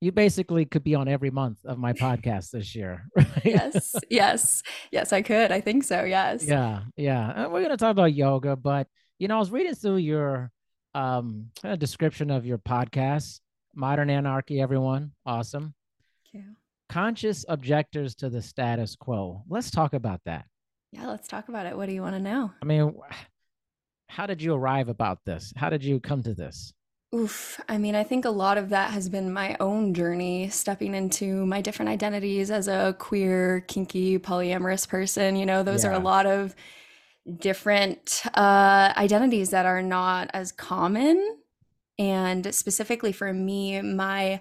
[0.00, 3.06] you basically could be on every month of my podcast this year.
[3.16, 3.44] Right?
[3.44, 5.52] yes, yes, yes, I could.
[5.52, 6.04] I think so.
[6.04, 6.44] Yes.
[6.44, 7.32] Yeah, yeah.
[7.34, 8.86] And we're gonna talk about yoga, but
[9.18, 10.50] you know, I was reading through your
[10.94, 13.40] um kind of description of your podcast,
[13.74, 14.60] Modern Anarchy.
[14.60, 15.74] Everyone, awesome.
[16.32, 16.50] Thank you.
[16.88, 19.42] Conscious objectors to the status quo.
[19.48, 20.46] Let's talk about that.
[20.92, 21.76] Yeah, let's talk about it.
[21.76, 22.50] What do you want to know?
[22.60, 22.94] I mean,
[24.08, 25.52] how did you arrive about this?
[25.54, 26.72] How did you come to this?
[27.14, 27.60] Oof.
[27.68, 31.44] I mean, I think a lot of that has been my own journey, stepping into
[31.44, 35.34] my different identities as a queer, kinky, polyamorous person.
[35.34, 35.98] You know, those are Yeah.
[35.98, 36.54] a lot of
[37.38, 41.38] different uh, identities that are not as common.
[41.98, 44.40] And specifically for me, my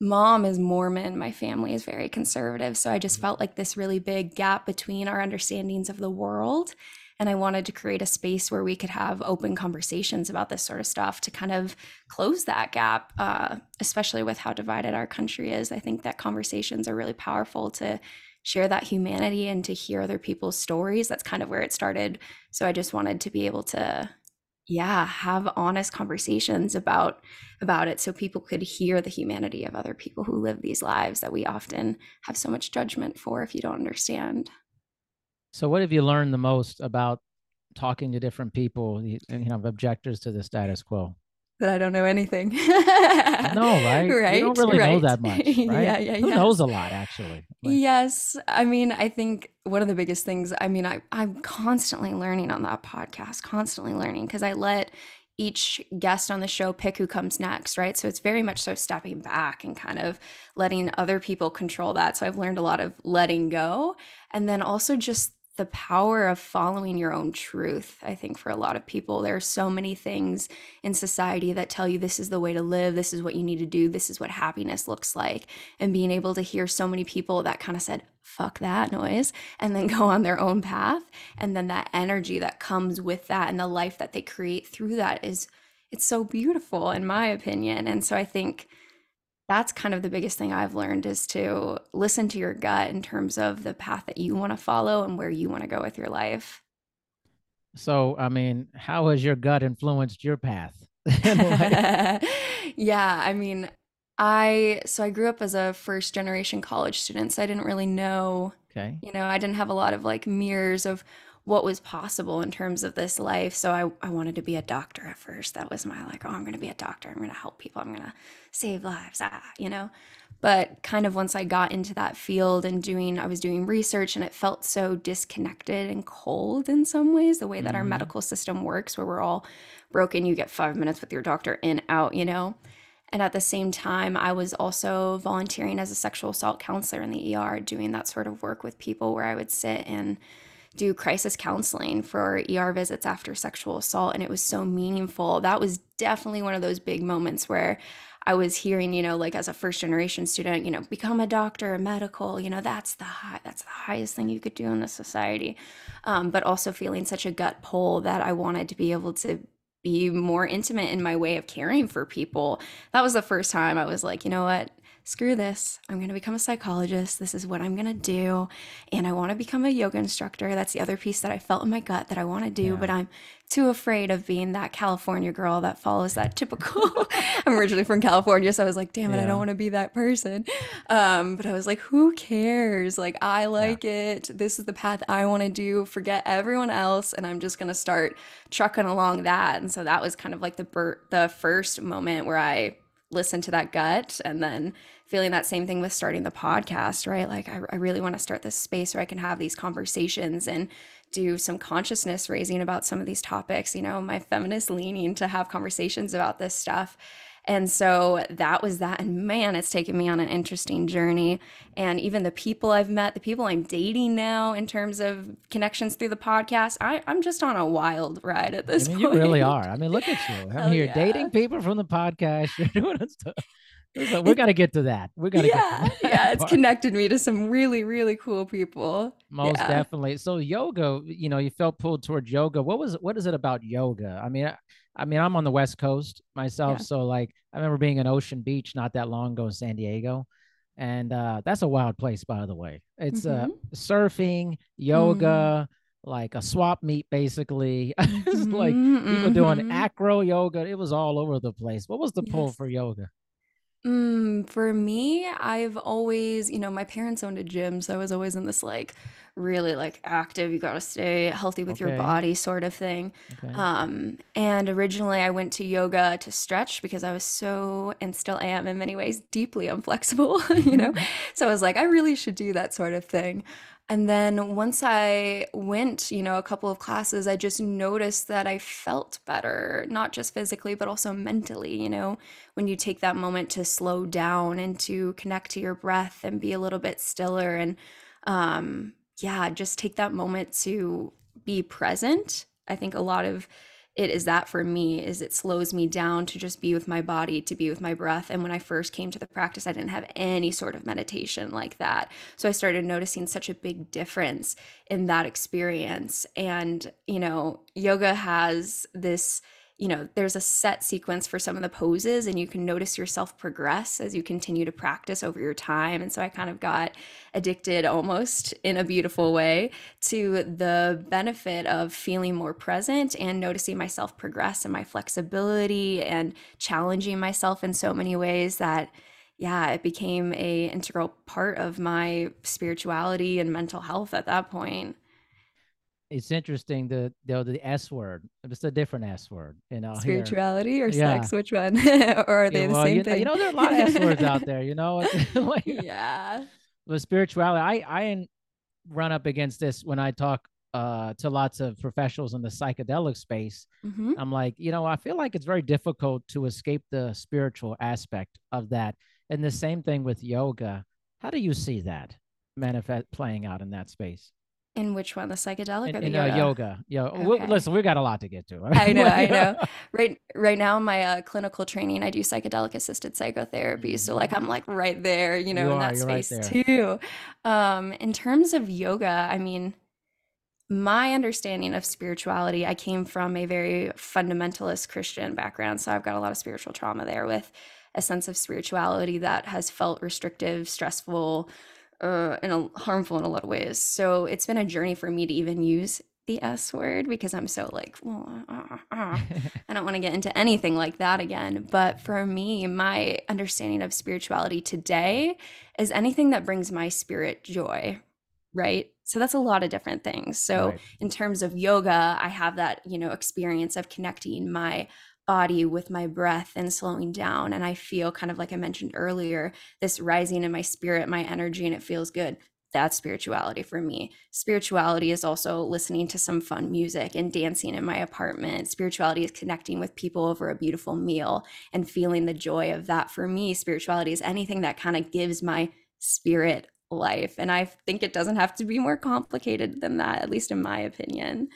[0.00, 2.76] mom is Mormon, my family is very conservative.
[2.76, 6.74] So I just felt like this really big gap between our understandings of the world.
[7.18, 10.62] And I wanted to create a space where we could have open conversations about this
[10.62, 11.74] sort of stuff to kind of
[12.08, 15.72] close that gap, uh, especially with how divided our country is.
[15.72, 18.00] I think that conversations are really powerful to
[18.42, 21.08] share that humanity and to hear other people's stories.
[21.08, 22.18] That's kind of where it started.
[22.50, 24.10] So I just wanted to be able to
[24.68, 27.20] yeah have honest conversations about
[27.62, 31.20] about it so people could hear the humanity of other people who live these lives
[31.20, 34.50] that we often have so much judgment for if you don't understand
[35.56, 37.20] So, what have you learned the most about
[37.74, 41.16] talking to different people, you know, objectors to the status quo?
[41.60, 44.06] that i don't know anything No, right?
[44.10, 45.56] right You don't really know that much, right?
[45.56, 47.46] yeah yeah Who yeah knows a lot, actually?
[47.64, 48.36] Like, Yes.
[48.46, 52.50] I mean, I think one of the biggest things, I mean, I, I'm constantly learning
[52.50, 54.90] on that podcast, constantly learning because I let
[55.38, 57.96] each guest on the show pick who comes next, right?
[57.96, 60.18] So it's very much so stepping back and kind of
[60.54, 62.16] letting other people control that.
[62.16, 63.96] So I've learned a lot of letting go
[64.32, 67.98] and then also just the power of following your own truth.
[68.02, 70.48] I think for a lot of people, there are so many things
[70.82, 73.42] in society that tell you this is the way to live, this is what you
[73.42, 75.46] need to do, this is what happiness looks like.
[75.80, 79.32] And being able to hear so many people that kind of said, fuck that noise,
[79.58, 81.02] and then go on their own path.
[81.38, 84.96] And then that energy that comes with that and the life that they create through
[84.96, 85.48] that is,
[85.90, 87.86] it's so beautiful, in my opinion.
[87.86, 88.68] And so I think
[89.48, 93.02] that's kind of the biggest thing I've learned is to listen to your gut in
[93.02, 95.80] terms of the path that you want to follow and where you want to go
[95.80, 96.62] with your life.
[97.76, 100.74] So, I mean, how has your gut influenced your path?
[102.76, 103.70] yeah, I mean,
[104.18, 107.86] I so I grew up as a first generation college student, so I didn't really
[107.86, 108.98] know, okay.
[109.02, 111.04] you know, I didn't have a lot of like mirrors of
[111.46, 113.54] what was possible in terms of this life.
[113.54, 115.54] So I, I wanted to be a doctor at first.
[115.54, 117.08] That was my like, oh, I'm gonna be a doctor.
[117.08, 117.80] I'm gonna help people.
[117.80, 118.12] I'm gonna
[118.50, 119.20] save lives.
[119.22, 119.88] Ah, you know.
[120.40, 124.16] But kind of once I got into that field and doing, I was doing research
[124.16, 127.88] and it felt so disconnected and cold in some ways, the way that our Mhm.
[127.88, 129.46] medical system works, where we're all
[129.92, 130.26] broken.
[130.26, 132.54] You get five minutes with your doctor in, out, you know?
[133.12, 137.12] And at the same time, I was also volunteering as a sexual assault counselor in
[137.12, 140.16] the ER, doing that sort of work with people where I would sit and
[140.76, 144.14] do crisis counseling for ER visits after sexual assault.
[144.14, 145.40] And it was so meaningful.
[145.40, 147.78] That was definitely one of those big moments where
[148.26, 151.28] I was hearing, you know, like as a first generation student, you know, become a
[151.28, 154.66] doctor, a medical, you know, that's the high, that's the highest thing you could do
[154.66, 155.56] in this society.
[156.04, 159.38] Um, but also feeling such a gut pull that I wanted to be able to
[159.84, 162.60] be more intimate in my way of caring for people.
[162.92, 164.72] That was the first time I was like, you know what?
[165.08, 165.78] Screw this.
[165.88, 167.20] I'm going to become a psychologist.
[167.20, 168.48] This is what I'm going to do.
[168.90, 170.52] And I want to become a yoga instructor.
[170.56, 172.62] That's the other piece that I felt in my gut that I want to do,
[172.70, 172.74] Yeah.
[172.74, 173.08] but I'm
[173.48, 177.06] too afraid of being that California girl that follows that typical.
[177.46, 179.68] I'm originally from California, so I was like, damn it, I don't want to be
[179.68, 180.44] that person.
[180.90, 182.98] Um, but I was like, who cares?
[182.98, 184.28] Like, I like it.
[184.34, 185.84] This is the path I want to do.
[185.84, 188.16] Forget everyone else, and I'm just gonna start
[188.50, 189.60] trucking along that.
[189.62, 192.78] And so that was kind of like the bir- the first moment where I
[193.10, 194.74] listened to that gut, and then
[195.06, 197.06] feeling that same thing with starting the podcast.
[197.06, 199.54] Right, like I, I really want to start this space where I can have these
[199.54, 200.68] conversations and
[201.12, 203.74] do some consciousness raising about some of these topics.
[203.74, 206.96] You know, my feminist leaning to have conversations about this stuff.
[207.48, 209.00] And so that was that.
[209.00, 211.40] And man, it's taken me on an interesting journey.
[211.76, 215.94] And even the people I've met, the people I'm dating now in terms of connections
[215.94, 219.14] through the podcast, I, I'm just on a wild ride at I this mean, point.
[219.14, 219.62] you really are.
[219.62, 220.50] I mean, look at you.
[220.58, 220.94] I mean, you're yeah.
[220.94, 222.50] dating people from the podcast.
[222.58, 223.34] You're doing stuff.
[224.10, 225.10] So we got to get to that.
[225.16, 226.50] We got to yeah, get to yeah, it's part.
[226.50, 229.16] connected me to some really, really cool people.
[229.30, 229.68] Most Yeah.
[229.68, 230.18] definitely.
[230.18, 232.62] So yoga, you know, you felt pulled toward yoga.
[232.62, 234.20] What was what is it about yoga?
[234.22, 234.52] I mean,
[234.96, 236.84] I, mean, I'm on the West Coast myself, Yeah.
[236.84, 240.26] so like I remember being in Ocean Beach not that long ago in San Diego.
[240.78, 242.82] And uh that's a wild place by the way.
[242.98, 243.58] It's uh Mhm.
[243.74, 245.68] surfing, yoga,
[246.04, 247.94] like a swap meet basically.
[247.98, 249.72] it's like Mhm, people doing mhm.
[249.72, 250.66] acro yoga.
[250.66, 251.88] It was all over the place.
[251.88, 252.56] What was the pull Yes.
[252.56, 253.08] for yoga?
[253.86, 258.10] Mm, for me, I've always, you know, my parents owned a gym, so I was
[258.12, 258.94] always in this like
[259.36, 261.92] really like active, you gotta stay healthy with your Okay.
[261.92, 263.12] body sort of thing.
[263.32, 263.54] Okay.
[263.54, 268.38] Um, and originally I went to yoga to stretch because I was so, and still
[268.40, 270.92] am in many ways, deeply inflexible, you know?
[271.34, 273.44] So I was like, I really should do that sort of thing.
[273.88, 278.44] And then once I went, you know, a couple of classes, I just noticed that
[278.46, 282.18] I felt better, not just physically, but also mentally, you know,
[282.54, 286.40] when you take that moment to slow down and to connect to your breath and
[286.40, 287.76] be a little bit stiller and
[288.24, 291.12] um yeah, just take that moment to
[291.44, 292.44] be present.
[292.68, 293.48] I think a lot of
[293.96, 297.00] it is that for me is it slows me down to just be with my
[297.00, 298.30] body, to be with my breath.
[298.30, 301.50] And when I first came to the practice, I didn't have any sort of meditation
[301.50, 302.12] like that.
[302.36, 304.54] So I started noticing such a big difference
[304.90, 306.26] in that experience.
[306.36, 309.40] And, you know, yoga has this
[309.78, 312.96] you know, there's a set sequence for some of the poses, and you can notice
[312.96, 316.00] yourself progress as you continue to practice over your time.
[316.00, 316.92] And so I kind of got
[317.34, 319.70] addicted almost in a beautiful way
[320.02, 326.32] to the benefit of feeling more present and noticing myself progress and my flexibility and
[326.56, 328.90] challenging myself in so many ways that
[329.36, 334.96] yeah it became a integral part of my spirituality and mental health at that point
[336.10, 338.28] it's interesting the the the S word.
[338.44, 339.92] It's a different S word, you know.
[339.94, 341.20] Here, spirituality or Yeah.
[341.20, 343.36] sex which one or are they Yeah, the well, same you, know- thing you know,
[343.36, 344.62] there are a lot of S words out there.
[344.62, 344.96] You know,
[345.34, 346.44] like, yeah
[346.86, 348.26] with spirituality, I I
[348.88, 353.16] run up against this when I talk uh to lots of professionals in the psychedelic
[353.16, 353.66] space.
[353.82, 357.76] hmm I'm like, you know, I feel like it's very difficult to escape the spiritual
[357.80, 358.94] aspect of that.
[359.30, 360.84] And the same thing with yoga.
[361.20, 362.14] How do you see that
[362.56, 364.30] manifest playing out in that space?
[364.76, 366.84] In which one the psychedelic In, or the in, uh, yoga yoga.
[366.86, 368.60] Yo, we- listen, we got a lot to get to.
[368.64, 369.56] I know, I know.
[369.92, 373.96] Right, right now, in my uh, clinical training, I do psychedelic assisted psychotherapy.
[373.96, 376.48] So, like, I'm like right there, you know, You in are, that you're right space
[376.48, 376.98] too.
[377.44, 379.72] Um, in terms of yoga, I mean,
[380.68, 385.80] my understanding of spirituality, I came from a very fundamentalist Christian background.
[385.80, 387.50] So, I've got a lot of spiritual trauma there with
[387.94, 391.48] a sense of spirituality that has felt restrictive, stressful,
[392.00, 393.78] uh, and a, harmful in a lot of ways.
[393.78, 397.46] So, it's been a journey for me to even use the S word because I'm
[397.48, 399.18] so like, well, uh, uh, uh.
[399.68, 401.68] I don't want to get into anything like that again.
[401.70, 405.38] But for me, my understanding of spirituality today
[405.78, 408.00] is anything that brings my spirit joy,
[408.52, 408.90] right?
[409.04, 410.38] So that's a lot of different things.
[410.38, 410.80] So Right.
[411.00, 414.88] in terms of yoga, I have that, you know, experience of connecting my
[415.26, 417.52] body with my breath and slowing down.
[417.52, 421.22] And I feel kind of like I mentioned earlier, this rising in my spirit, my
[421.22, 422.36] energy, and it feels good.
[422.72, 424.12] That's spirituality for me.
[424.30, 428.68] Spirituality is also listening to some fun music and dancing in my apartment.
[428.68, 433.10] Spirituality is connecting with people over a beautiful meal and feeling the joy of that.
[433.10, 437.34] For me, spirituality is anything that kind of gives my spirit life.
[437.38, 440.60] And I think it doesn't have to be more complicated than that, at least in
[440.60, 441.48] my opinion.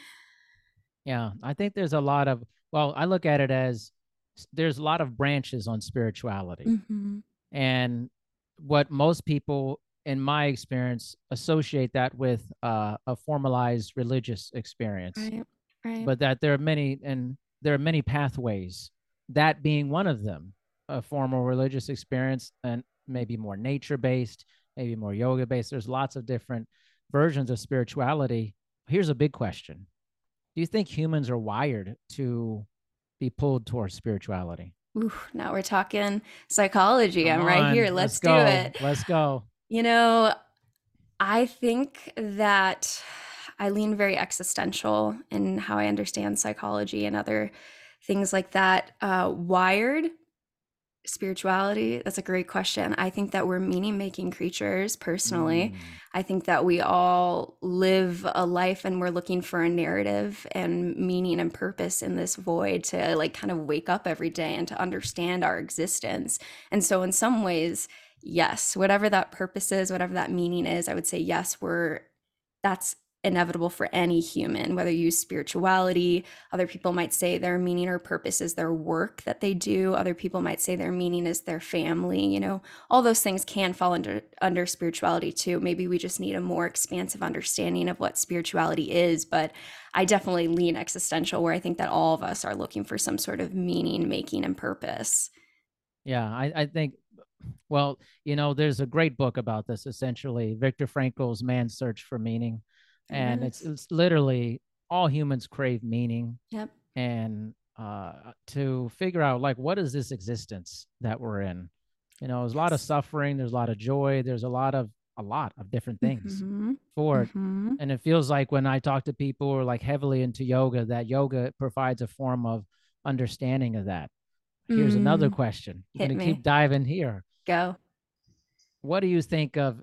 [1.04, 3.92] Yeah, I think there's a lot of well, I look at it as
[4.52, 6.64] there's a lot of branches on spirituality.
[6.64, 7.22] Mhm.
[7.52, 8.10] And
[8.58, 15.18] what most people in my experience associate that with uh, a formalized religious experience.
[15.18, 15.44] Right.
[15.84, 16.04] Right.
[16.06, 18.90] But that there are many and there are many pathways,
[19.30, 20.52] that being one of them,
[20.88, 24.44] a formal religious experience and maybe more nature based,
[24.76, 25.70] maybe more yoga based.
[25.70, 26.68] There's lots of different
[27.12, 28.54] versions of spirituality.
[28.88, 29.86] Here's a big question
[30.54, 32.66] Do you think humans are wired to
[33.20, 34.74] be pulled towards spirituality?
[34.98, 37.30] Ooh, now we're talking psychology.
[37.30, 37.90] I'm Come right here.
[37.90, 38.36] Let's, go.
[38.36, 38.76] do it.
[38.80, 39.44] Let's go.
[39.68, 40.34] You know,
[41.20, 43.00] I think that
[43.58, 47.52] I lean very existential in how I understand psychology and other
[48.02, 48.92] things like that.
[49.00, 50.06] Uh, wired
[51.10, 52.94] spirituality, that's a great question.
[52.98, 55.74] I think that we're meaning making creatures personally.
[55.74, 55.78] Mm,
[56.14, 60.96] I think that we all live a life and we're looking for a narrative and
[60.96, 64.66] meaning and purpose in this void to like kind of wake up every day and
[64.68, 66.38] to understand our existence.
[66.70, 67.88] And so, in some ways,
[68.22, 72.00] yes, whatever that purpose is, whatever that meaning is, I would say, yes, we're
[72.62, 76.24] that's inevitable for any human, whether you use spirituality.
[76.52, 79.94] Other people might say their meaning or purpose is their work that they do.
[79.94, 82.24] Other people might say their meaning is their family.
[82.24, 85.60] You know, all those things can fall under under spirituality too.
[85.60, 89.26] Maybe we just need a more expansive understanding of what spirituality is.
[89.26, 89.52] But
[89.92, 93.18] I definitely lean existential, where I think that all of us are looking for some
[93.18, 95.30] sort of meaning, making, and purpose.
[96.04, 96.94] Yeah, I, I think
[97.68, 102.18] well, you know, there's a great book about this essentially, Viktor Frankl's Man's Search for
[102.18, 102.62] Meaning
[103.10, 106.38] and it's it's literally all humans crave meaning.
[106.50, 106.70] Yep.
[106.96, 108.12] And uh,
[108.48, 111.68] to figure out like what is this existence that we're in?
[112.20, 114.74] You know, there's a lot of suffering, there's a lot of joy, there's a lot
[114.74, 116.72] of a lot of different things mm-hmm.
[116.94, 117.28] for it.
[117.28, 117.74] Mm-hmm.
[117.78, 120.86] And it feels like when I talk to people who are like heavily into yoga,
[120.86, 122.64] that yoga provides a form of
[123.04, 124.10] understanding of that.
[124.68, 124.98] Here's mm.
[124.98, 125.84] another question.
[125.98, 127.24] I'm going to keep diving here.
[127.46, 127.76] Go.
[128.82, 129.82] What do you think of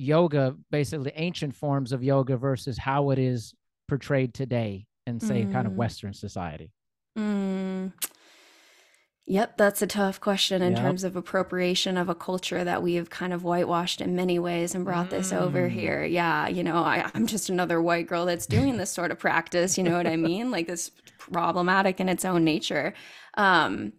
[0.00, 3.54] yoga, basically ancient forms of yoga versus how it is
[3.88, 5.52] portrayed today in, say, mm.
[5.52, 5.76] kind of mm.
[5.76, 6.72] Western society?
[7.18, 7.92] Mm.
[9.26, 10.82] Yep, that's a tough question in yep.
[10.82, 14.84] terms of appropriation of a culture that we've kind of whitewashed in many ways and
[14.84, 15.10] brought mm.
[15.10, 15.70] this over mm.
[15.70, 16.04] here.
[16.04, 19.76] Yeah, you know, I, I'm just another white girl that's doing this sort of practice.
[19.76, 20.50] You know what I mean?
[20.50, 22.94] Like this problematic in its own nature.
[23.34, 23.92] Um,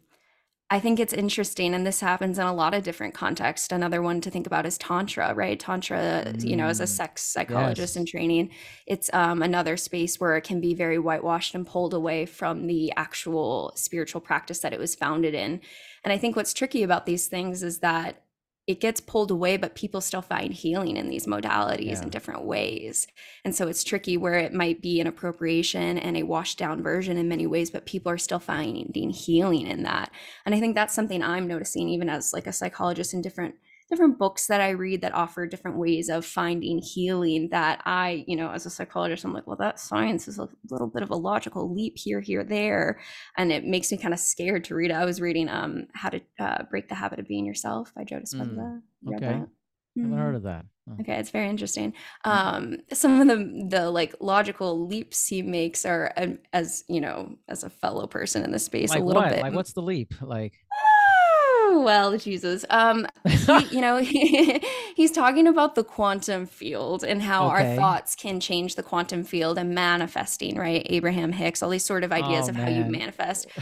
[0.73, 3.73] I think it's interesting, and this happens in a lot of different contexts.
[3.73, 5.59] Another one to think about is Tantra, right?
[5.59, 6.47] Tantra, mm.
[6.47, 6.87] you know, as a mm.
[6.87, 7.95] sex psychologist yes.
[7.97, 8.51] in training,
[8.87, 12.93] it's um, another space where it can be very whitewashed and pulled away from the
[12.95, 15.59] actual spiritual practice that it was founded in.
[16.05, 18.23] And I think what's tricky about these things is that
[18.71, 22.01] it gets pulled away, but people still find healing in these modalities yeah.
[22.01, 23.05] in different ways.
[23.43, 27.17] And so it's tricky where it might be an appropriation and a washed down version
[27.17, 30.11] in many ways, but people are still finding healing in that.
[30.45, 33.55] And I think that's something I'm noticing even as like a psychologist in different
[33.91, 38.35] different books that I read that offer different ways of finding healing that I, you
[38.35, 41.15] know, as a psychologist, I'm like, well, that science is a little bit of a
[41.15, 42.99] logical leap here, here, there.
[43.37, 44.95] And it makes me kind of scared to read it.
[44.95, 48.19] I was reading um How to uh, Break the Habit of Being Yourself by Joe
[48.19, 48.81] Dispenza.
[49.05, 49.43] Mm, okay.
[49.97, 50.65] I haven't heard of that.
[50.89, 50.95] Oh.
[51.01, 51.93] Okay, it's very interesting.
[52.25, 52.31] Mm.
[52.31, 57.35] Um, some of the the like logical leaps he makes are, um, as you know,
[57.47, 59.31] as a fellow person in the space, like a little what?
[59.31, 59.41] bit.
[59.41, 60.13] Like, what's the leap?
[60.21, 60.53] Like,
[61.79, 62.65] well, Jesus.
[62.69, 64.61] Um, he, you know, he,
[64.95, 67.71] he's talking about the quantum field and how okay.
[67.71, 70.85] our thoughts can change the quantum field and manifesting, right?
[70.89, 72.67] Abraham Hicks, all these sort of ideas oh, of man.
[72.67, 73.47] how you manifest.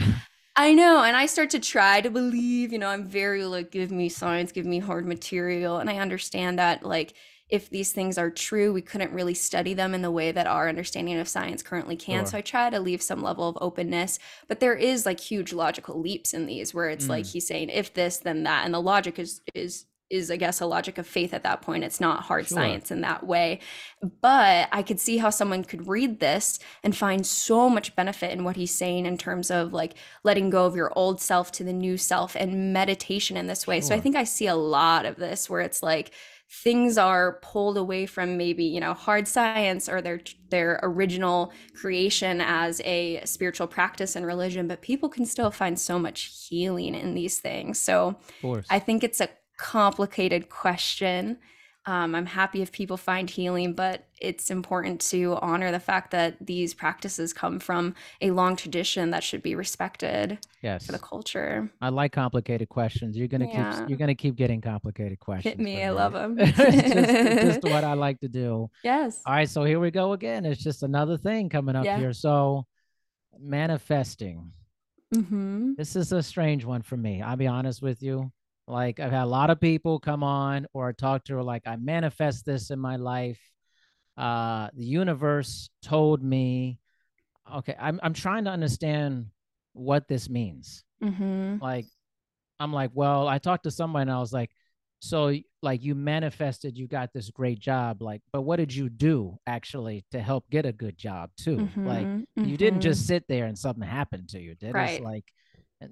[0.56, 2.72] I know, and I start to try to believe.
[2.72, 6.58] You know, I'm very like, give me science, give me hard material, and I understand
[6.58, 7.14] that like
[7.50, 10.68] if these things are true, we couldn't really study them in the way that our
[10.68, 12.20] understanding of science currently can.
[12.20, 12.26] Sure.
[12.26, 16.00] So I try to leave some level of openness, but there is like huge logical
[16.00, 17.10] leaps in these where it's mm.
[17.10, 20.60] like he's saying if this then that and the logic is is is I guess
[20.60, 21.84] a logic of faith at that point.
[21.84, 22.56] It's not hard sure.
[22.56, 23.60] science in that way.
[24.20, 28.44] But I could see how someone could read this and find so much benefit in
[28.44, 31.72] what he's saying in terms of like letting go of your old self to the
[31.72, 33.80] new self and meditation in this way.
[33.80, 33.88] Sure.
[33.88, 36.12] So I think I see a lot of this where it's like
[36.50, 42.40] things are pulled away from maybe you know hard science or their their original creation
[42.40, 47.14] as a spiritual practice and religion but people can still find so much healing in
[47.14, 48.16] these things so
[48.68, 49.28] i think it's a
[49.60, 51.38] complicated question
[51.86, 56.36] um, I'm happy if people find healing, but it's important to honor the fact that
[56.38, 60.38] these practices come from a long tradition that should be respected.
[60.62, 61.72] Yes, for the culture.
[61.80, 63.16] I like complicated questions.
[63.16, 63.80] You're gonna yeah.
[63.80, 65.54] keep you're gonna keep getting complicated questions.
[65.54, 66.36] Hit me, I love them.
[66.38, 68.70] just, just, what I like to do.
[68.84, 69.22] Yes.
[69.24, 70.44] All right, so here we go again.
[70.44, 71.98] It's just another thing coming up yeah.
[71.98, 72.12] here.
[72.12, 72.66] So,
[73.38, 74.52] manifesting.
[75.14, 75.72] Mm-hmm.
[75.78, 77.22] This is a strange one for me.
[77.22, 78.30] I'll be honest with you.
[78.70, 81.76] Like I've had a lot of people come on or talk to her like I
[81.76, 83.40] manifest this in my life.
[84.16, 86.78] Uh the universe told me
[87.56, 89.26] okay, I'm I'm trying to understand
[89.72, 90.84] what this means.
[91.02, 91.56] Mm-hmm.
[91.62, 91.86] Like
[92.58, 94.50] I'm like, well, I talked to somebody and I was like,
[95.00, 99.38] so like you manifested you got this great job like but what did you do
[99.46, 102.44] actually to help get a good job too mm-hmm, like mm-hmm.
[102.44, 105.00] you didn't just sit there and something happened to you did right.
[105.00, 105.24] it like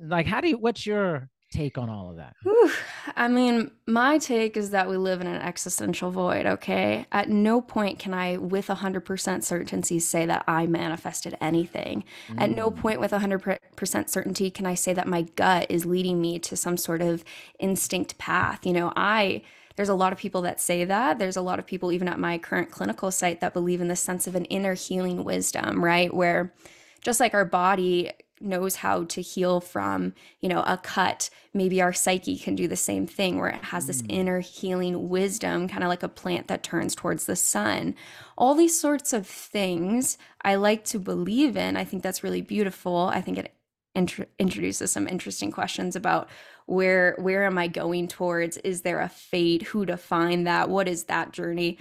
[0.00, 2.34] like how do you what's your take on all of that?
[2.42, 2.70] Whew.
[3.16, 7.06] I mean, my take is that we live in an existential void, okay?
[7.10, 12.04] At no point can I, with 100% certainty, say that I manifested anything.
[12.28, 12.40] Mm.
[12.40, 12.76] At no mm.
[12.76, 16.76] point, with 100% certainty, can I say that my gut is leading me to some
[16.76, 17.24] sort of
[17.58, 18.66] instinct path.
[18.66, 19.42] You know, I.
[19.76, 21.20] There's a lot of people that say that.
[21.20, 23.94] There's a lot of people, even at my current clinical site, that believe in the
[23.94, 26.12] sense of an inner healing wisdom, right?
[26.12, 26.52] Where
[27.00, 31.30] just like our body knows how to heal from, you know, a cut.
[31.54, 34.06] Maybe our psyche can do the same thing where it has this Mm.
[34.08, 37.94] inner healing wisdom, kind of like a plant that turns towards the sun.
[38.36, 41.76] All these sorts of things I like to believe in.
[41.76, 43.10] I think that's really beautiful.
[43.12, 43.54] I think it
[43.94, 46.28] intro introduces some interesting questions about
[46.66, 48.58] where where am I going towards?
[48.58, 49.62] Is there a fate?
[49.64, 50.68] Who defined that?
[50.68, 51.78] What is that journey?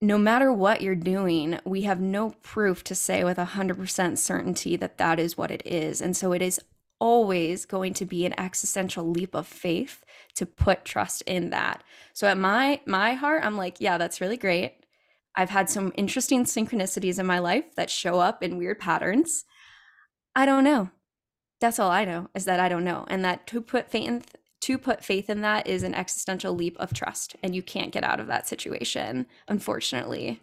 [0.00, 4.98] No matter what you're doing, we have no proof to say with 100% certainty that
[4.98, 6.00] that is what it is.
[6.00, 6.60] And so it is
[7.00, 11.82] always going to be an existential leap of faith to put trust in that.
[12.12, 14.74] So at my my heart, I'm like, yeah, that's really great.
[15.36, 19.44] I've had some interesting synchronicities in my life that show up in weird patterns.
[20.36, 20.90] I don't know.
[21.60, 23.04] That's all I know is that I don't know.
[23.08, 24.22] And that to put faith in
[24.64, 28.04] to put faith in that is an existential leap of trust and you can't get
[28.04, 30.40] out of that situation unfortunately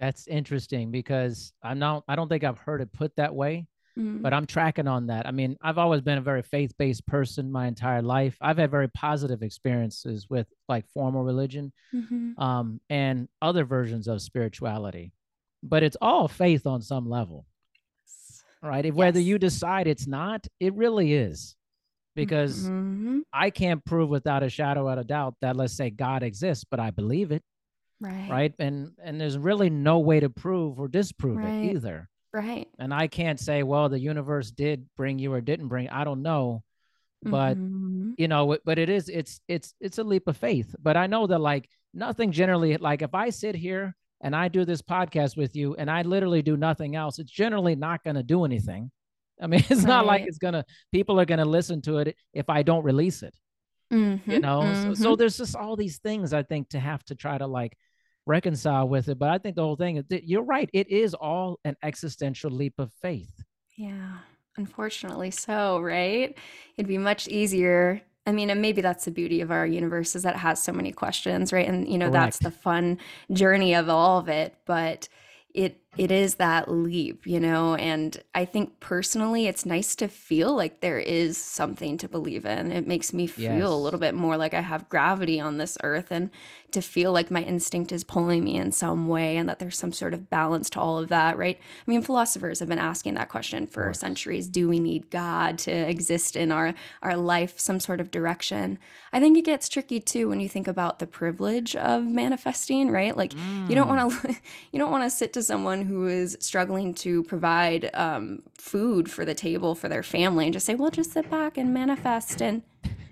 [0.00, 3.66] That's interesting because I'm not I don't think I've heard it put that way,
[3.98, 5.26] Mm, but I'm tracking on that.
[5.26, 8.36] I mean, I've always been a very faith-based person my entire life.
[8.40, 12.38] I've had very positive experiences with like formal religion mhm.
[12.38, 15.12] um and other versions of spirituality.
[15.62, 17.44] But it's all faith on some level,
[18.62, 18.86] right?
[18.86, 21.56] If whether you decide it's not, it really is.
[22.18, 23.20] Because Mhm.
[23.32, 26.80] I can't prove without a shadow of a doubt that let's say God exists, but
[26.80, 27.44] I believe it,
[28.00, 28.54] right right?
[28.58, 31.64] And and there's really no way to prove or disprove Right.
[31.64, 32.08] it either.
[32.34, 35.88] right And I can't say, well, the universe did bring you or didn't bring.
[35.88, 36.62] I don't know,
[37.22, 38.14] but Mhm.
[38.18, 40.74] you know, but it is it's it's it's a leap of faith.
[40.80, 44.64] But I know that like nothing generally like if I sit here and I do
[44.64, 48.22] this podcast with you and I literally do nothing else, it's generally not going to
[48.24, 48.90] do anything.
[49.40, 52.62] I mean, it's not like it's gonna people are gonna listen to it if I
[52.62, 53.34] don't release it
[54.26, 54.72] you Mhm, know?
[54.74, 55.16] So, so mhm.
[55.16, 57.76] there's just all these things i think to have to try to like
[58.26, 61.58] reconcile with it but i think the whole thing is you're right it is all
[61.64, 63.32] an existential leap of faith.
[63.76, 64.18] Yeah
[64.56, 66.36] unfortunately so right?
[66.76, 70.24] It'd be much easier i mean and maybe that's the beauty of our universe is
[70.24, 71.68] that it has so many questions right?
[71.68, 72.98] And you know that's the fun
[73.32, 75.08] journey of all of it but
[75.54, 77.74] it it is that leap you know?
[77.74, 82.72] And i think personally it's nice to feel like there is something to believe in.
[82.72, 86.08] It makes me feel a little bit more like i have gravity on this earth
[86.10, 86.30] and
[86.70, 89.92] to feel like my instinct is pulling me in some way and that there's some
[89.92, 91.58] sort of balance to all of that right?
[91.58, 94.48] I mean philosophers have been asking that question for centuries.
[94.48, 98.78] Do we need god to exist in our our life some sort of direction?
[99.12, 103.16] I think it gets tricky too when you think about the privilege of manifesting right?
[103.16, 104.36] Like you don't mm, want to
[104.72, 109.24] you don't want to sit to someone who is struggling to provide um, food for
[109.24, 112.40] the table for their family and just say well just sit back and manifest.
[112.40, 112.62] And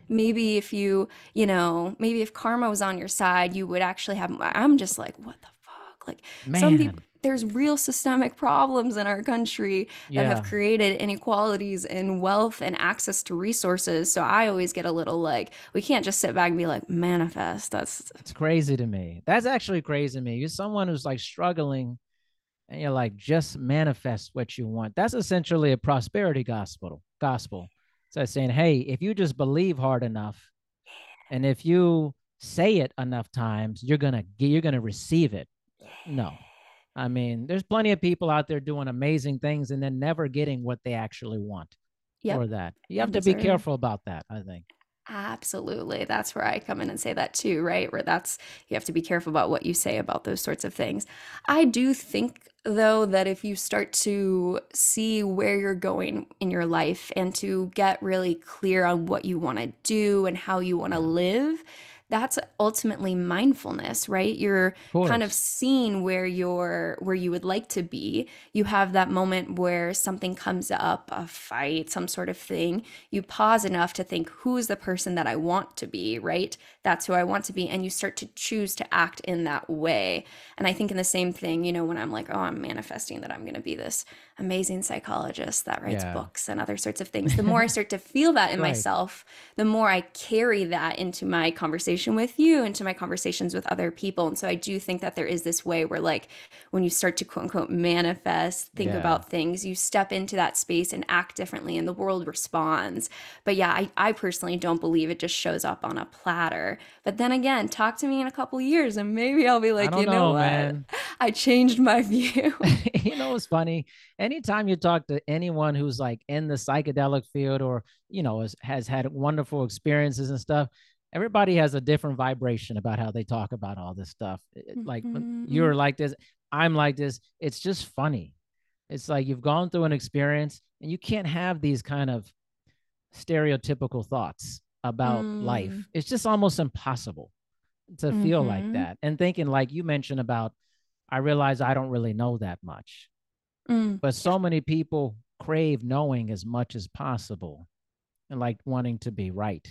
[0.09, 4.17] maybe if you you know maybe if karma was on your side you would actually
[4.17, 6.07] have i'm just like what the fuck?
[6.07, 6.23] Like
[6.61, 12.63] some people there's real systemic problems in our country that have created inequalities in wealth
[12.63, 14.13] and access to resources.
[14.13, 16.89] So i always get a little like we can't just sit back and be like
[16.89, 17.73] manifest.
[17.73, 19.23] That's it's crazy to me.
[19.27, 20.37] That's actually crazy to me.
[20.37, 21.99] You're someone who's like struggling
[22.69, 24.95] and you're like just manifest what you want.
[24.97, 27.69] That's essentially a prosperity gospel gospel.
[28.11, 30.41] So it's saying hey if you just believe hard enough
[31.31, 35.49] and if you say it enough times you're gonna get you're gonna receive it.
[36.07, 36.33] No.
[36.95, 40.63] I mean there's plenty of people out there doing amazing things and then never getting
[40.63, 41.75] what they actually want
[42.23, 42.39] yep.
[42.39, 42.75] or that.
[42.89, 44.65] You have to be careful about that i think.
[45.09, 46.05] Absolutely.
[46.05, 47.91] That's where I come in and say that too, right?
[47.93, 50.75] Where that's, you have to be careful about what you say about those sorts of
[50.75, 51.07] things.
[51.47, 56.67] I do think, though, that if you start to see where you're going in your
[56.67, 60.77] life and to get really clear on what you want to do and how you
[60.77, 61.09] want to mm-hmm.
[61.09, 61.65] live,
[62.09, 64.37] that's ultimately mindfulness, right?
[64.37, 68.29] You're of kind of seeing where you're where you would like to be.
[68.53, 73.23] You have that moment where something comes up, a fight, some sort of thing you
[73.23, 76.57] pause enough to think who's the person that I want to be, right?
[76.85, 77.69] That's who I want to be.
[77.69, 80.25] And you start to choose to act in that way.
[80.57, 83.21] And I think in the same thing, you know, when I'm like, oh, I'm manifesting
[83.23, 84.05] that I'm going to be this
[84.39, 87.91] amazing psychologist that writes yeah books and other sorts of things, the more I start
[87.91, 89.25] to feel that in right myself,
[89.57, 93.91] the more I carry that into my conversation with you, into my conversations with other
[93.91, 94.27] people.
[94.27, 96.29] And so I do think that there is this way where, like,
[96.71, 100.57] when you start to quote unquote manifest, think yeah about things, you step into that
[100.57, 103.09] space and act differently, and the world responds.
[103.45, 106.79] But yeah, I, I personally don't believe it just shows up on a platter.
[107.05, 109.95] But then again, talk to me in a couple years and maybe I'll be like,
[109.95, 110.39] you know know what?
[110.39, 110.87] man
[111.21, 112.55] I changed my view.
[112.95, 113.87] you know it's funny
[114.19, 118.55] anytime you talk to anyone who's like in the psychedelic field or you know has,
[118.63, 120.69] has had wonderful experiences and stuff
[121.17, 124.85] everybody has a different vibration about how they talk about all this stuff It- it-
[124.93, 126.15] like when you're like this
[126.53, 127.15] i'm like this
[127.47, 128.27] it's just funny
[128.95, 132.21] It's like you've gone through an experience and you can't have these kind of
[133.15, 135.71] stereotypical thoughts about life.
[135.71, 135.85] Mm.
[135.93, 137.33] It's just almost impossible
[137.99, 138.75] to feel like Mhm.
[138.75, 138.99] that.
[139.03, 140.53] And thinking, like you mentioned about,
[141.09, 143.11] I realize I don't really know that much,
[143.69, 144.01] Mm.
[144.01, 147.69] but so many people crave knowing as much as possible
[148.31, 149.67] and like wanting to be right,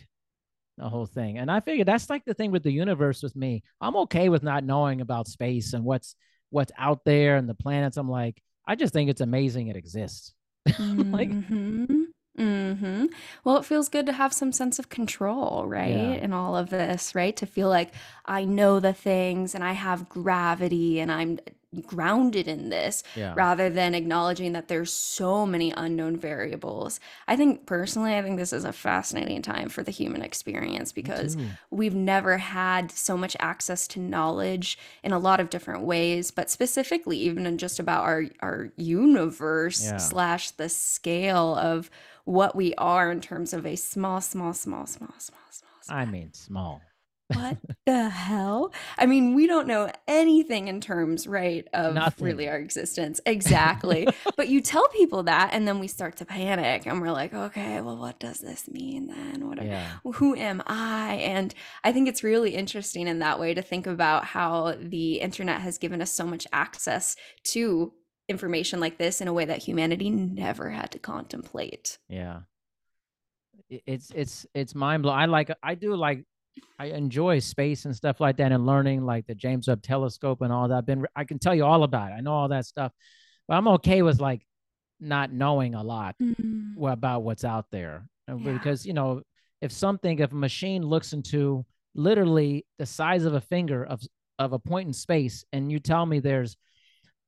[0.78, 1.38] the whole thing.
[1.38, 3.64] And I figured that's like the thing with the universe with me.
[3.82, 6.16] I'm okay with not knowing about space and what's
[6.50, 7.98] what's out there and the planets.
[7.98, 10.34] I'm like, I just think it's amazing it exists.
[11.14, 11.86] like, hmm
[12.38, 13.06] hmm
[13.46, 15.96] Well, it feels good to have some sense of control, right?
[15.96, 17.36] yeah, In all of this, right?
[17.38, 17.94] To feel like
[18.26, 21.40] I know the things and I have gravity and I'm
[21.82, 27.00] grounded in this yeah, rather than acknowledging that there's so many unknown variables.
[27.28, 31.38] I think personally, I think this is a fascinating time for the human experience because
[31.70, 36.50] we've never had so much access to knowledge in a lot of different ways, but
[36.50, 41.90] specifically even in just about our our universe Yeah, slash the scale of
[42.26, 45.98] what we are in terms of a small, small, small, small, small, small, small.
[45.98, 46.82] I mean, small.
[47.34, 48.72] What the hell?
[48.98, 53.20] I mean, we don't know anything in terms, right, of really our existence.
[53.26, 54.08] Exactly.
[54.38, 57.80] But you tell people that, and then we start to panic, and we're like, okay,
[57.82, 59.48] well, what does this mean then?
[59.48, 61.16] What are, Yeah, who am I?
[61.16, 65.62] And I think it's really interesting in that way to think about how the internet
[65.62, 67.94] has given us so much access to
[68.28, 71.98] information like this in a way that humanity never had to contemplate.
[72.10, 72.42] yeah.
[73.70, 75.18] It's it's it's mind blowing.
[75.18, 76.24] I like I do like
[76.80, 80.52] I enjoy space and stuff like that and learning like the James Webb Telescope and
[80.52, 80.76] all that.
[80.80, 82.16] I've been I can tell you all about it.
[82.16, 82.92] I know all that stuff,
[83.48, 84.46] but I'm okay with like
[85.00, 88.54] not knowing a lot Mm, wha- about what's out there Uh, yeah.
[88.54, 89.22] because you know
[89.62, 91.66] if something if a machine looks into
[91.96, 94.02] literally the size of a finger of
[94.40, 96.56] of a point in space and you tell me there's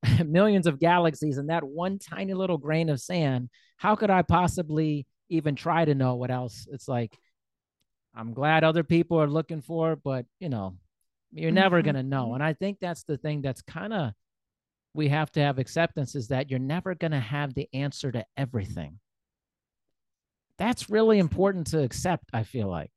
[0.26, 5.06] millions of galaxies in that one tiny little grain of sand how could i possibly
[5.30, 7.18] even try to know what else it's like
[8.17, 10.75] i'm glad other people are looking for it but you know
[11.32, 12.34] you're never going to know Mhm.
[12.36, 14.13] and i think that's the thing that's kind of
[14.93, 18.25] we have to have acceptance is that you're never going to have the answer to
[18.36, 18.99] everything.
[20.58, 22.89] That's really important to accept i feel like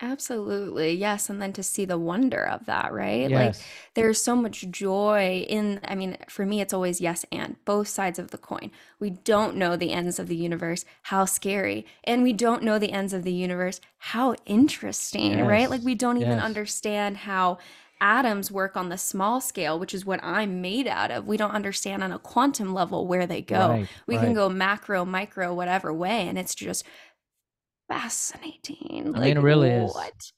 [0.00, 0.92] Absolutely.
[0.94, 1.28] Yes.
[1.28, 3.30] And then to see the wonder of that, right?
[3.32, 7.56] Like yes there's so much joy in, I mean, for me, it's always yes and
[7.64, 8.70] both sides of the coin.
[9.00, 10.84] We don't know the ends of the universe.
[11.02, 11.84] How scary.
[12.04, 13.80] And we don't know the ends of the universe.
[13.98, 15.68] How interesting, right?
[15.68, 17.58] Like yes we don't even yes understand how
[18.00, 21.26] atoms work on the small scale, which is what I'm made out of.
[21.26, 23.68] We don't understand on a quantum level where they go.
[23.70, 26.28] right We can right go macro, micro, whatever way.
[26.28, 26.84] And it's just
[27.88, 28.88] fascinating.
[28.90, 30.32] i mean Like, it really is what?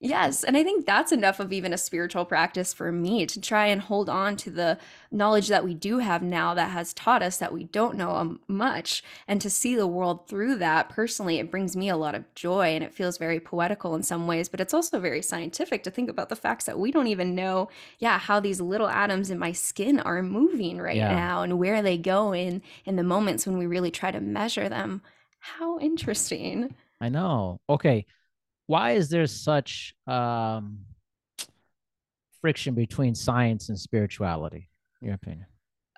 [0.00, 3.66] Yes, and I think that's enough of even a spiritual practice for me to try
[3.66, 4.78] and hold on to the
[5.10, 8.38] knowledge that we do have now that has taught us that we don't know um,
[8.46, 12.32] much and to see the world through that personally it brings me a lot of
[12.36, 15.90] joy and it feels very poetical in some ways but it's also very scientific to
[15.90, 19.38] think about the facts that we don't even know yeah how these little atoms in
[19.38, 23.46] my skin are moving right yeah now and where they go in in the moments
[23.46, 25.02] when we really try to measure them
[25.40, 28.06] how interesting i know okay
[28.66, 30.78] why is there such um
[32.40, 34.68] friction between science and spirituality
[35.00, 35.46] your opinion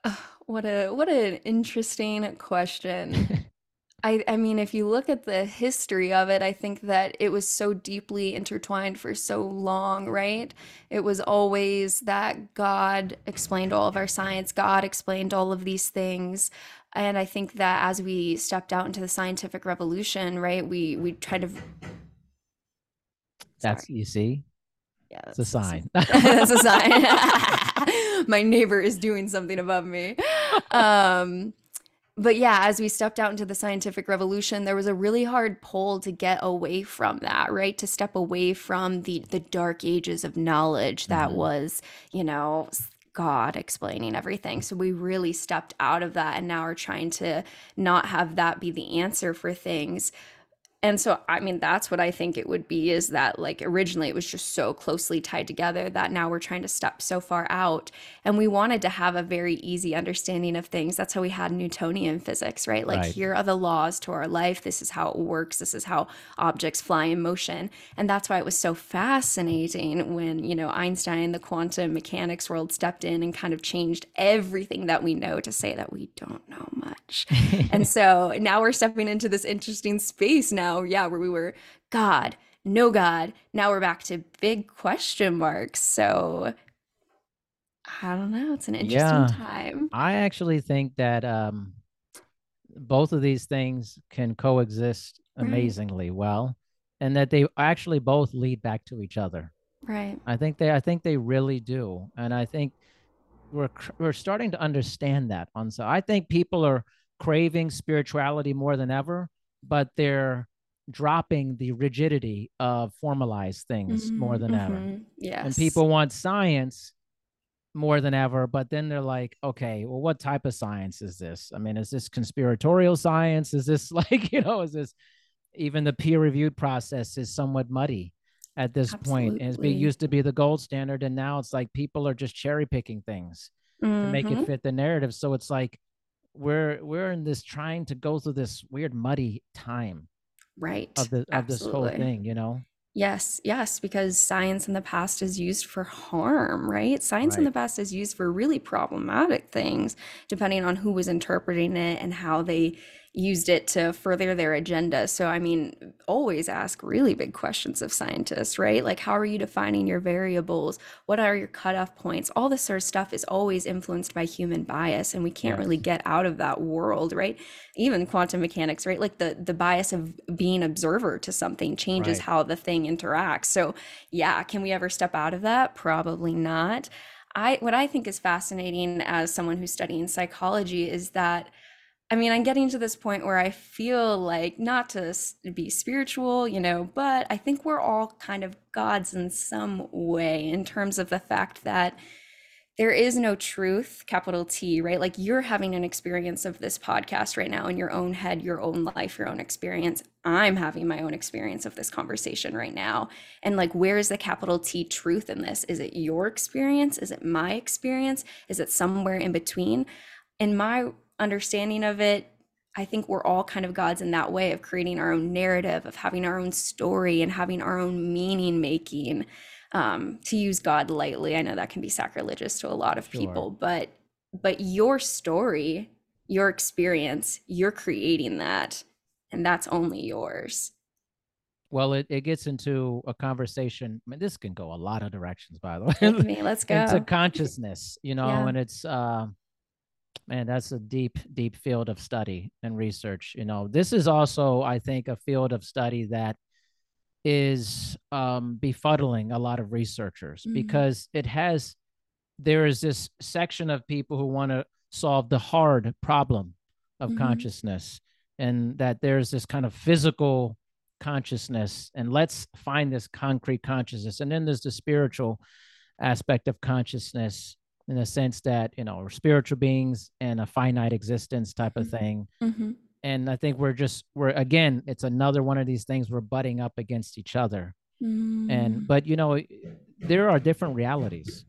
[0.05, 3.47] Ugh, what a what an interesting question.
[4.03, 7.31] I I mean, if you look at the history of it, I think that it
[7.31, 10.55] was so deeply intertwined for so long, right?
[10.89, 15.91] It was always that God explained all of our science, God explained all of these
[15.91, 16.51] things.
[16.95, 21.13] And I think that as we stepped out into the scientific revolution, right, we we
[21.13, 21.51] tried to
[23.61, 23.89] that's sorry.
[23.89, 24.43] you see
[25.11, 25.91] Yeah, it's a that's that's sign
[26.23, 27.03] that's a sign.
[28.29, 30.17] My neighbor is doing something above me.
[30.71, 31.53] Um,
[32.17, 35.63] but yeah, as we stepped out into the scientific revolution, there was a really hard
[35.63, 37.79] pull to get away from that, right?
[37.79, 42.71] To step away from the the dark ages of knowledge that hmm was, you know,
[43.13, 44.63] God explaining everything.
[44.63, 47.45] So we really stepped out of that and now are trying to
[47.77, 50.13] not have that be the answer for things.
[50.83, 54.09] And so, I mean, that's what I think it would be is that, like, originally
[54.09, 57.47] it was just so closely tied together that now we're trying to step so far
[57.51, 57.91] out.
[58.25, 60.97] And we wanted to have a very easy understanding of things.
[60.97, 62.87] That's how we had Newtonian physics, right?
[62.87, 64.63] Like, right here are the laws to our life.
[64.63, 65.59] This is how it works.
[65.59, 66.07] This is how
[66.39, 67.71] objects fly in motion.
[67.99, 72.73] And that's why it was so fascinating when, you know, Einstein, the quantum mechanics world,
[72.73, 76.49] stepped in and kind of changed everything that we know to say that we don't
[76.49, 77.27] know much.
[77.73, 81.55] And so now we're stepping into this interesting space now, yeah, where we were
[81.91, 83.33] God, no God.
[83.53, 85.83] Now we're back to big question marks.
[85.83, 86.55] So
[88.03, 88.55] I don't know.
[88.55, 89.89] It's an interesting yeah, time.
[89.93, 91.73] I actually think that um,
[92.77, 96.17] both of these things can coexist amazingly right.
[96.17, 96.57] well,
[97.01, 99.53] and that they actually both lead back to each other.
[99.83, 100.19] Right.
[100.27, 100.71] I think they.
[100.71, 102.75] I think they really do, and I think
[103.51, 105.49] we're we're starting to understand that.
[105.55, 106.85] On so, I think people are
[107.19, 109.29] craving spirituality more than ever,
[109.67, 110.49] but they're
[110.91, 114.75] dropping the rigidity of formalized things mm-hmm, more than mm-hmm.
[114.75, 114.99] ever.
[115.17, 115.47] Yes.
[115.47, 116.93] And people want science
[117.75, 121.53] more than ever, but then they're like, okay, well, what type of science is this?
[121.55, 123.55] I mean, is this conspiratorial science?
[123.55, 124.95] Is this like, you know, is this
[125.55, 128.13] even the peer reviewed process is somewhat muddy
[128.57, 129.41] at this Absolutely.
[129.41, 131.03] And it used to be the gold standard.
[131.03, 133.51] And now it's like people are just cherry picking things
[133.83, 134.07] mm-hmm.
[134.07, 134.45] to make it mm-hmm.
[134.45, 135.15] fit the narrative.
[135.15, 135.79] So it's like
[136.35, 140.09] we're we're in this trying to go through this weird muddy time
[140.61, 140.91] right.
[140.99, 142.61] of the of this whole thing you know?
[142.93, 147.01] Yes, yes, because science in the past is used for harm, right?
[147.01, 149.95] Science in the past is used for really problematic things,
[150.27, 152.77] depending on who was interpreting it and how they
[153.13, 155.09] used it to further their agenda.
[155.09, 155.75] So, I mean,
[156.07, 158.85] always ask really big questions of scientists, right?
[158.85, 160.79] Like, how are you defining your variables?
[161.07, 162.31] What are your cutoff points?
[162.37, 165.59] All this sort of stuff is always influenced by human bias, and we can't yes.
[165.59, 167.37] really get out of that world, right?
[167.75, 169.01] Even quantum mechanics, right?
[169.01, 172.27] Like the the bias of being observer to something changes right.
[172.27, 173.47] how the thing interacts.
[173.47, 173.75] So,
[174.13, 175.75] yeah, can we ever step out of that?
[175.75, 176.89] Probably not.
[177.35, 181.49] I what I think is fascinating as someone who's studying psychology is that
[182.13, 185.15] I mean, I'm getting to this point where I feel like not to
[185.55, 190.49] be spiritual, you know, but I think we're all kind of gods in some way
[190.49, 191.97] in terms of the fact that
[192.79, 194.99] there is no truth, capital T, right?
[194.99, 198.61] Like you're having an experience of this podcast right now in your own head, your
[198.61, 200.03] own life, your own experience.
[200.25, 203.11] I'm having my own experience of this conversation right now.
[203.43, 205.63] And like, where is the capital T truth in this?
[205.65, 206.99] Is it your experience?
[206.99, 208.25] Is it my experience?
[208.49, 209.87] Is it somewhere in between?
[210.39, 210.91] In my
[211.21, 212.31] understanding of it
[212.77, 215.87] I think we're all kind of gods in that way of creating our own narrative,
[215.87, 219.27] of having our own story and having our own meaning making.
[219.73, 223.09] Um, to use God lightly, I know that can be sacrilegious to a lot of
[223.11, 223.21] sure.
[223.21, 223.89] people, but
[224.43, 225.91] but your story,
[226.27, 228.83] your experience, you're creating that,
[229.31, 230.73] and that's only yours.
[231.73, 234.01] Well, it, it gets into a conversation.
[234.05, 236.23] I mean, this can go a lot of directions, by the way.
[236.23, 236.75] Me, let's go.
[236.75, 238.49] Into consciousness, you know, yeah.
[238.49, 239.27] and it's uh
[240.29, 244.63] man that's a deep deep field of study and research you know this is also
[244.63, 246.37] i think a field of study that
[247.25, 250.55] is um, befuddling a lot of researchers mm-hmm.
[250.55, 251.77] because it has
[252.39, 256.55] there is this section of people who want to solve the hard problem
[256.99, 257.19] of mm-hmm.
[257.19, 258.01] consciousness
[258.39, 260.57] and that there's this kind of physical
[261.01, 265.39] consciousness and let's find this concrete consciousness and then there's the spiritual
[266.01, 267.57] aspect of consciousness
[267.89, 271.87] in the sense that you know we're spiritual beings and a finite existence type of
[271.87, 271.97] mm-hmm.
[271.97, 272.71] thing mm-hmm.
[273.03, 276.61] and i think we're just we're again it's another one of these things we're butting
[276.61, 278.51] up against each other mm.
[278.51, 279.41] and but you know
[279.99, 281.45] there are different realities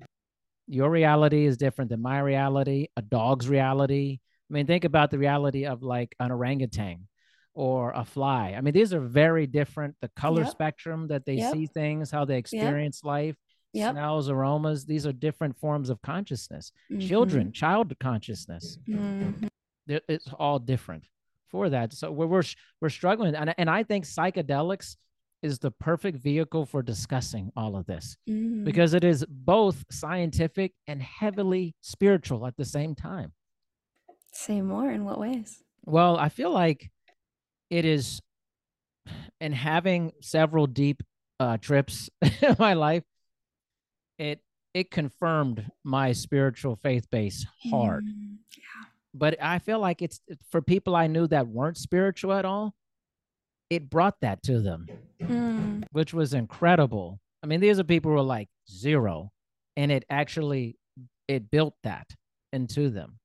[0.68, 5.18] your reality is different than my reality a dog's reality i mean think about the
[5.18, 7.08] reality of like an orangutan
[7.54, 10.52] or a fly i mean these are very different the color yep.
[10.52, 11.54] spectrum that they yep.
[11.54, 13.08] see things how they experience yep.
[13.08, 13.36] life
[13.74, 13.94] yep.
[13.94, 14.86] smells, aromas.
[14.86, 16.72] These are different forms of consciousness.
[16.92, 17.08] Mm-hmm.
[17.08, 18.78] Children, child consciousness.
[18.88, 19.48] Mm-hmm.
[19.88, 21.04] It's all different
[21.50, 21.94] for that.
[21.94, 22.44] So we're we're,
[22.80, 24.96] we're struggling, and and I think psychedelics
[25.42, 28.64] is the perfect vehicle for discussing all of this mm-hmm.
[28.64, 33.34] because it is both scientific and heavily spiritual at the same time.
[34.34, 34.90] Say more.
[34.90, 35.62] In what ways?
[35.84, 36.92] Well, I feel like
[37.70, 38.22] it is,
[39.40, 41.02] in having several deep
[41.40, 43.04] uh, trips in my life,
[44.22, 44.40] it
[44.74, 48.06] it confirmed my spiritual faith base hard.
[48.06, 48.88] Mm, yeah.
[49.14, 52.74] But I feel like it's for people I knew that weren't spiritual at all,
[53.70, 54.88] it brought that to them,
[55.22, 55.84] mm.
[55.92, 57.20] which was incredible.
[57.44, 59.32] I mean, these are people who are like zero,
[59.76, 60.78] and it actually
[61.28, 62.08] it built that
[62.54, 63.18] into them.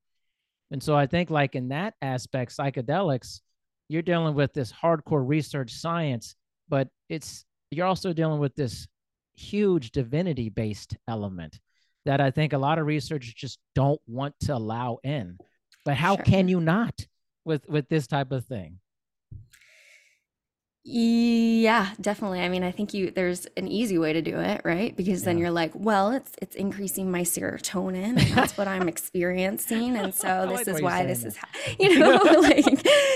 [0.72, 3.40] And so I think like in that aspect, psychedelics,
[3.88, 6.34] you're dealing with this hardcore research science,
[6.68, 8.88] but it's you're also dealing with this
[9.36, 11.60] huge divinity based element
[12.04, 15.38] that I think a lot of researchers just don't want to allow in.
[15.84, 16.24] But how sure.
[16.24, 17.06] can you not
[17.44, 18.78] with with this type of thing?
[20.88, 22.40] Yeah, definitely.
[22.42, 24.96] I mean, I think you there's an easy way to do it, right?
[24.96, 25.42] Because then Yeah.
[25.42, 29.96] you're like, well, it's it's increasing my serotonin and that's what I'm experiencing.
[29.96, 31.26] And I so like this the is way you're why saying this that.
[31.26, 31.48] is how,
[31.80, 32.64] you know, like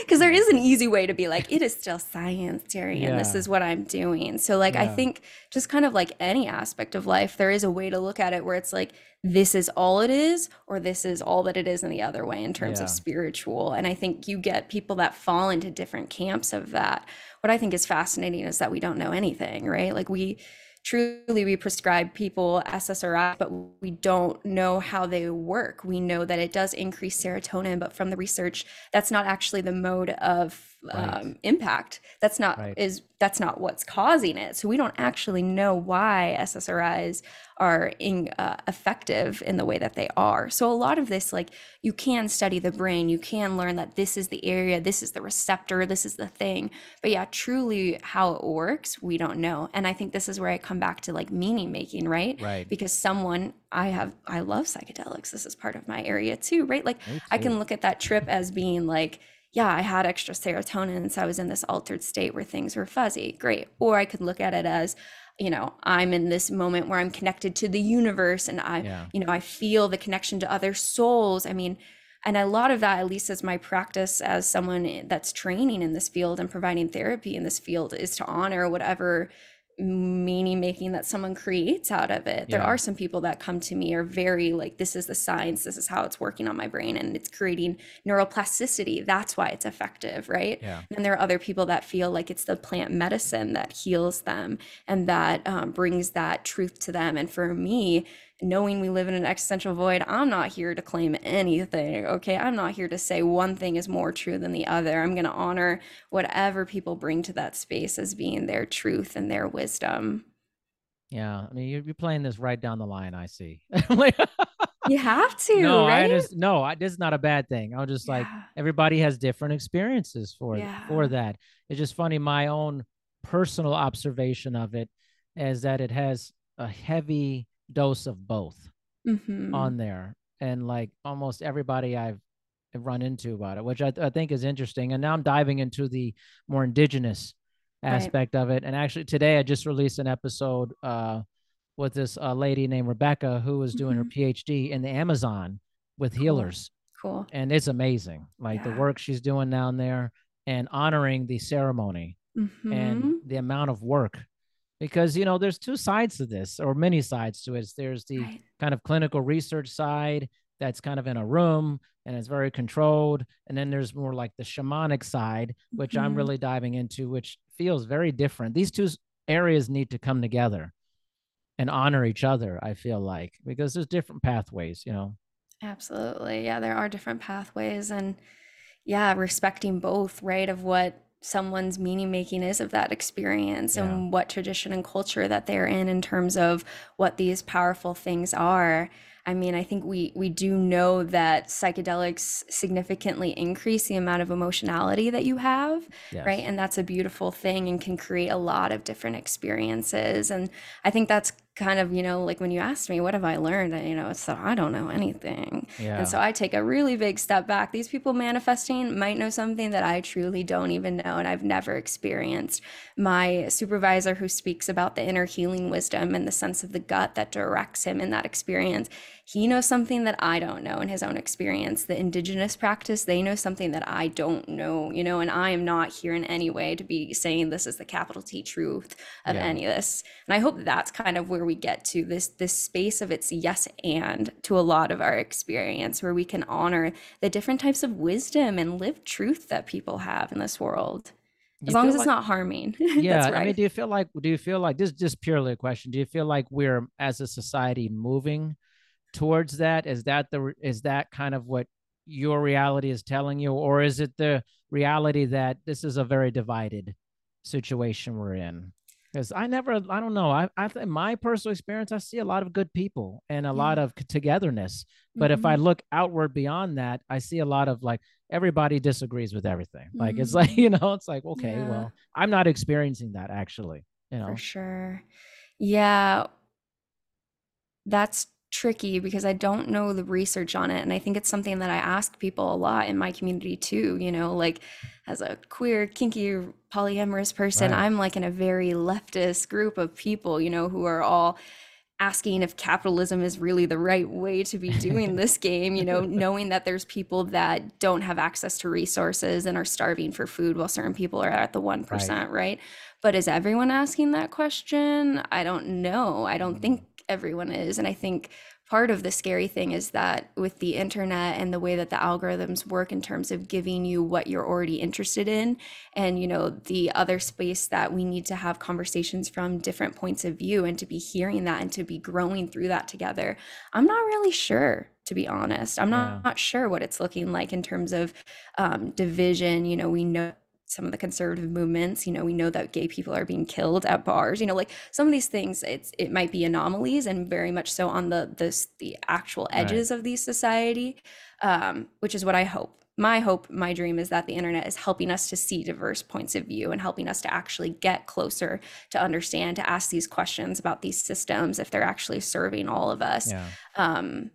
[0.01, 3.17] because there is an easy way to be like, it is still science, Terry, and
[3.17, 3.39] this Yeah.
[3.39, 4.39] is what I'm doing.
[4.39, 4.97] So like I Yeah.
[4.97, 8.19] think just kind of like any aspect of life, there is a way to look
[8.19, 8.91] at it where it's like
[9.23, 12.25] this is all it is, or this is all that it is in the other
[12.25, 12.85] way in terms Yeah.
[12.85, 13.73] of spiritual.
[13.73, 17.07] And I think you get people that fall into different camps of that
[17.41, 19.95] what I think is fascinating is that we don't know anything, right?
[19.95, 20.39] Like we
[20.85, 23.51] truly we prescribe people SSRI, but
[23.83, 25.85] we don't know how they work.
[25.85, 29.73] We know that it does increase serotonin, but from the research, that's not actually the
[29.73, 30.97] mode of Right.
[30.97, 32.01] um, impact.
[32.21, 32.75] That's not Right.
[32.77, 34.57] is that's not what's causing it.
[34.57, 37.21] So we don't actually know why SSRIs
[37.59, 40.49] are in, uh, effective in the way that they are.
[40.49, 41.51] So a lot of this, like
[41.83, 45.13] you can study the brain, you can learn that this is the area, this is
[45.13, 46.71] the receptor, this is the thing.
[47.03, 49.69] But yeah, truly how it works, we don't know.
[49.75, 52.41] And I think this is where I come back to like meaning making, right?
[52.41, 52.67] Right.
[52.67, 55.31] Because someone I have I love psychedelics.
[55.31, 56.87] This is part of my area too, right?
[56.87, 56.99] Like
[57.31, 59.21] I can look at that trip as being like,
[59.53, 62.87] yeah, I had extra serotonin, so I was in this altered state where things were
[62.87, 63.33] fuzzy.
[63.33, 63.69] Great.
[63.79, 64.95] Or I could look at it as,
[65.39, 69.07] you know, I'm in this moment where I'm connected to the universe and I, Yeah.
[69.13, 71.47] you know, I feel the connection to other souls.
[71.47, 71.79] I mean,
[72.25, 75.95] and a lot of that, at least as my practice as someone that's training in
[75.95, 79.31] this field and providing therapy in this field, is to honor whatever
[79.81, 82.49] meaning making that someone creates out of it.
[82.49, 85.65] There are some people that come to me are very like, this is the science,
[85.65, 89.05] this is how it's working on my brain, and it's creating neuroplasticity.
[89.07, 90.59] That's why it's effective, right?
[90.63, 90.83] Yeah.
[90.95, 94.59] And there are other people that feel like it's the plant medicine that heals them
[94.87, 97.17] and that um, brings that truth to them.
[97.17, 98.07] And for me,
[98.43, 102.07] knowing we live in an existential void, I'm not here to claim anything.
[102.07, 102.37] Okay.
[102.37, 105.03] I'm not here to say one thing is more true than the other.
[105.03, 109.31] I'm going to honor whatever people bring to that space as being their truth and
[109.31, 110.25] their wisdom.
[111.11, 111.47] Yeah.
[111.51, 113.15] I mean, you're, you're playing this right down the line.
[113.15, 113.61] I see.
[114.89, 116.05] You have to, no, I right?
[116.05, 116.41] understand.
[116.41, 117.75] No, I, this is not a bad thing.
[117.77, 118.27] I'm just like
[118.57, 120.87] everybody has different experiences for Yeah.
[120.89, 121.37] for that.
[121.69, 122.19] It's just funny.
[122.19, 122.85] My own
[123.23, 124.89] personal observation of it
[125.37, 128.57] is that it has a heavy dose of both
[129.07, 129.55] Mhm.
[129.55, 132.21] on there, and like almost everybody I've
[132.75, 134.93] run into about it, which I, I think is interesting.
[134.93, 136.15] And now I'm diving into the
[136.49, 137.35] more indigenous
[137.83, 137.95] Right.
[137.95, 138.63] aspect of it.
[138.63, 141.23] And actually, today I just released an episode uh,
[141.79, 145.61] with this uh, lady named Rebecca who was doing her PhD in the Amazon
[145.99, 146.19] with Mm-hmm.
[146.19, 146.23] Cool.
[146.25, 147.27] healers, Cool.
[147.33, 148.27] and it's amazing.
[148.39, 150.13] Like the work she's doing down there
[150.47, 152.73] and honoring the ceremony Mhm.
[152.75, 154.19] and the amount of work.
[154.81, 157.71] Because you know, there's two sides to this, or many sides to it.
[157.77, 158.41] There's the Right.
[158.59, 163.25] kind of clinical research side that's kind of in a room and it's very controlled.
[163.47, 166.17] And then there's more like the shamanic side, which I'm Mhm.
[166.17, 168.55] really diving into, which feels very different.
[168.55, 168.89] These two
[169.29, 170.73] areas need to come together
[171.59, 175.17] and honor each other, I feel like, because there's different pathways, you know.
[175.63, 176.45] Absolutely.
[176.45, 178.17] Yeah, there are different pathways and
[178.85, 183.85] yeah, respecting both, right, of what someone's meaning making is of that experience Yeah.
[183.85, 186.65] and what tradition and culture that they're in in terms of
[186.97, 188.89] what these powerful things are.
[189.27, 194.31] I mean, I think we we do know that psychedelics significantly increase the amount of
[194.31, 195.87] emotionality that you have,
[196.25, 196.41] right?
[196.41, 200.31] And that's a beautiful thing and can create a lot of different experiences.
[200.31, 200.49] And
[200.85, 203.37] I think that's kind of, you know, like when you asked me, what have I
[203.37, 203.75] learned?
[203.75, 205.67] And, you know, it's that I don't know anything.
[205.79, 205.99] Yeah.
[205.99, 207.71] And so I take a really big step back.
[207.71, 211.77] These people manifesting might know something that I truly don't even know and I've never
[211.77, 212.63] experienced.
[212.97, 217.15] My supervisor, who speaks about the inner healing wisdom and the sense of the gut
[217.15, 218.89] that directs him in that experience,
[219.33, 221.85] he knows something that I don't know in his own experience.
[221.85, 225.65] The indigenous practice, they know something that I don't know, you know, and I am
[225.65, 229.37] not here in any way to be saying this is the capital T truth of
[229.37, 229.45] Yeah.
[229.45, 230.03] any of this.
[230.27, 233.31] And I hope that's kind of where we get to this this space of it's
[233.31, 237.83] yes and to a lot of our experience where we can honor the different types
[237.85, 241.13] of wisdom and lived truth that people have in this world.
[241.69, 242.75] As long as it's like- not harming.
[242.81, 245.21] yeah That's i mean do you feel like do you feel like this is just
[245.21, 248.57] purely a question do you feel like we're as a society moving
[249.13, 251.67] towards that is that the is that kind of what
[252.07, 256.31] your reality is telling you or is it the reality that this is a very
[256.31, 256.95] divided
[257.43, 258.73] situation we're in
[259.13, 262.25] because i never i don't know i i in my personal experience i see a
[262.25, 264.85] lot of good people and a lot of togetherness
[265.17, 265.63] but if i Mhm.
[265.63, 270.19] look outward beyond that i see a lot of like everybody disagrees with everything like
[270.19, 271.69] it's like you know it's like okay Yeah.
[271.69, 275.03] well i'm not experiencing that actually you know For sure.
[275.59, 276.27] Yeah.
[277.87, 280.81] That's tricky because I don't know the research on it.
[280.81, 283.97] And I think it's something that I ask people a lot in my community too.
[284.01, 284.61] You know, like
[285.07, 286.41] as a queer, kinky,
[286.73, 287.81] polyamorous person, Right.
[287.81, 291.39] I'm like in a very leftist group of people, you know, who are all
[292.01, 296.01] asking if capitalism is really the right way to be doing this game, you know,
[296.01, 300.57] knowing that there's people that don't have access to resources and are starving for food
[300.57, 302.59] while certain people are at the 1%, right?
[303.03, 305.23] But is everyone asking that question?
[305.31, 306.25] I don't know.
[306.25, 307.79] I don't think everyone is.
[307.79, 308.31] And I think
[308.71, 311.97] part of the scary thing is that with the internet and the way that the
[311.97, 315.57] algorithms work in terms of giving you what you're already interested in
[315.95, 320.25] and you know the other space that we need to have conversations from different points
[320.25, 323.37] of view and to be hearing that and to be growing through that together
[323.73, 326.21] i'm not really sure to be honest i'm not, Yeah.
[326.25, 328.15] not sure what it's looking like in terms of
[328.57, 330.33] um, division you know we know
[330.71, 333.85] some of the conservative movements you know we know that gay people are being killed
[333.87, 337.29] at bars you know like some of these things it's it might be anomalies and
[337.29, 339.61] very much so on the this the actual Right.
[339.63, 340.97] edges of the society
[341.43, 344.77] um, which is what i hope my hope my dream is that the internet is
[344.77, 348.61] helping us to see diverse points of view and helping us to actually get closer
[348.91, 353.01] to understand to ask these questions about these systems if they're actually serving all of
[353.03, 353.47] us Yeah.
[353.77, 354.31] um,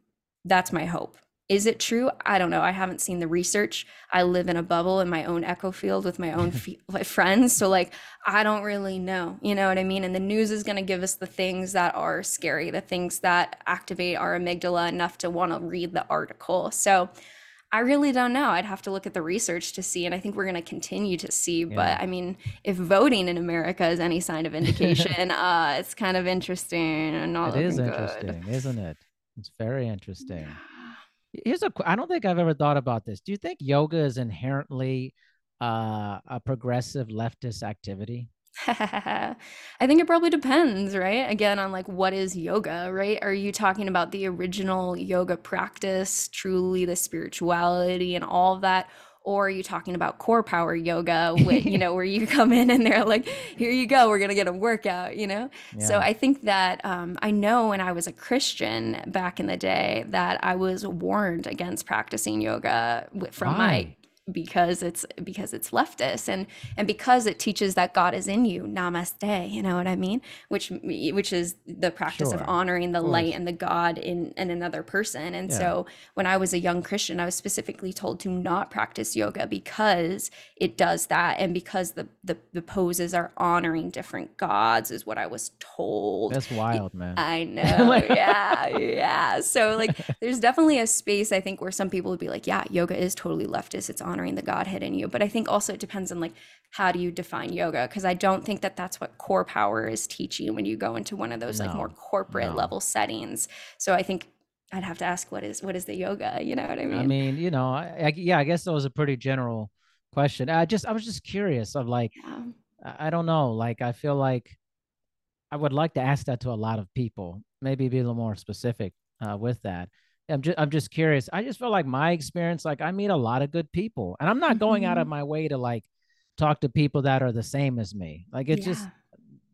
[0.45, 1.17] that's my hope.
[1.47, 2.09] Is it true?
[2.25, 2.61] I don't know.
[2.61, 3.85] I haven't seen the research.
[4.11, 6.51] I live in a bubble in my own echo field with my own
[6.87, 7.55] like, friends.
[7.55, 7.93] So, like,
[8.25, 9.37] I don't really know.
[9.41, 10.03] You know what I mean?
[10.03, 13.19] And the news is going to give us the things that are scary, the things
[13.19, 16.71] that activate our amygdala enough to want to read the article.
[16.71, 17.09] So,
[17.71, 18.49] I really don't know.
[18.49, 20.05] I'd have to look at the research to see.
[20.05, 21.65] And I think we're going to continue to see.
[21.65, 21.75] Yeah.
[21.75, 26.15] But I mean, if voting in America is any sign of indication, uh, it's kind
[26.15, 27.99] of interesting and not It is looking good.
[27.99, 28.97] interesting, isn't it?
[29.37, 30.47] It's very interesting.
[31.43, 33.19] Here's a I don't think I've ever thought about this.
[33.19, 35.13] Do you think yoga is inherently
[35.61, 38.29] uh, a progressive leftist activity?
[38.67, 39.35] I
[39.81, 41.29] think it probably depends, right?
[41.29, 43.19] Again, on like what is yoga, right?
[43.21, 48.89] Are you talking about the original yoga practice, truly the spirituality and all of that?
[49.25, 52.85] Or are you talking about CorePower yoga, with, you know, where you come in and
[52.85, 55.49] they're like, here you go, we're going to get a workout, you know?
[55.79, 59.57] So I think that um, I know when I was a Christian back in the
[59.57, 63.95] day that I was warned against practicing yoga from my Why?
[64.31, 68.63] Because it's because it's leftist and and because it teaches that God is in you
[68.63, 70.19] namaste you know what I mean
[70.49, 74.49] which which is the practice of honoring the of light and the God in in
[74.49, 75.57] another person and Yeah.
[75.57, 79.45] so when I was a young Christian I was specifically told to not practice yoga
[79.45, 85.05] because it does that and because the the, the poses are honoring different gods is
[85.05, 87.13] what I was told That's wild, man.
[87.17, 87.93] I know.
[88.09, 88.75] yeah.
[88.77, 89.41] Yeah.
[89.41, 92.63] So, like, there's definitely a space, I think, where some people would be like, yeah,
[92.69, 93.89] yoga is totally leftist.
[93.89, 95.09] It's honoring the Godhead in you.
[95.09, 96.33] But I think also it depends on, like,
[96.71, 97.85] how do you define yoga?
[97.87, 101.33] Because I don't think that that's what CorePower is teaching when you go into one
[101.33, 102.55] of those, like, more corporate no.
[102.55, 103.49] level settings.
[103.77, 104.29] So I think
[104.71, 106.39] I'd have to ask, what is what is the yoga?
[106.41, 106.99] You know what I mean?
[106.99, 109.69] I mean, you know, I, I, yeah, I guess that was a pretty general
[110.13, 110.49] question.
[110.49, 112.39] I just, I was just curious of like, yeah.
[112.83, 114.57] I I don't know, like, I feel like
[115.51, 118.15] I would like to ask that to a lot of people, maybe be a little
[118.15, 119.89] more specific uh, with that.
[120.29, 121.29] I'm just, I'm just curious.
[121.31, 124.29] I just feel like my experience, like, I meet a lot of good people, and
[124.29, 125.09] I'm not going out of Mhm.
[125.11, 125.83] my way to like
[126.37, 128.27] talk to people that are the same as me.
[128.31, 128.89] Like, it's just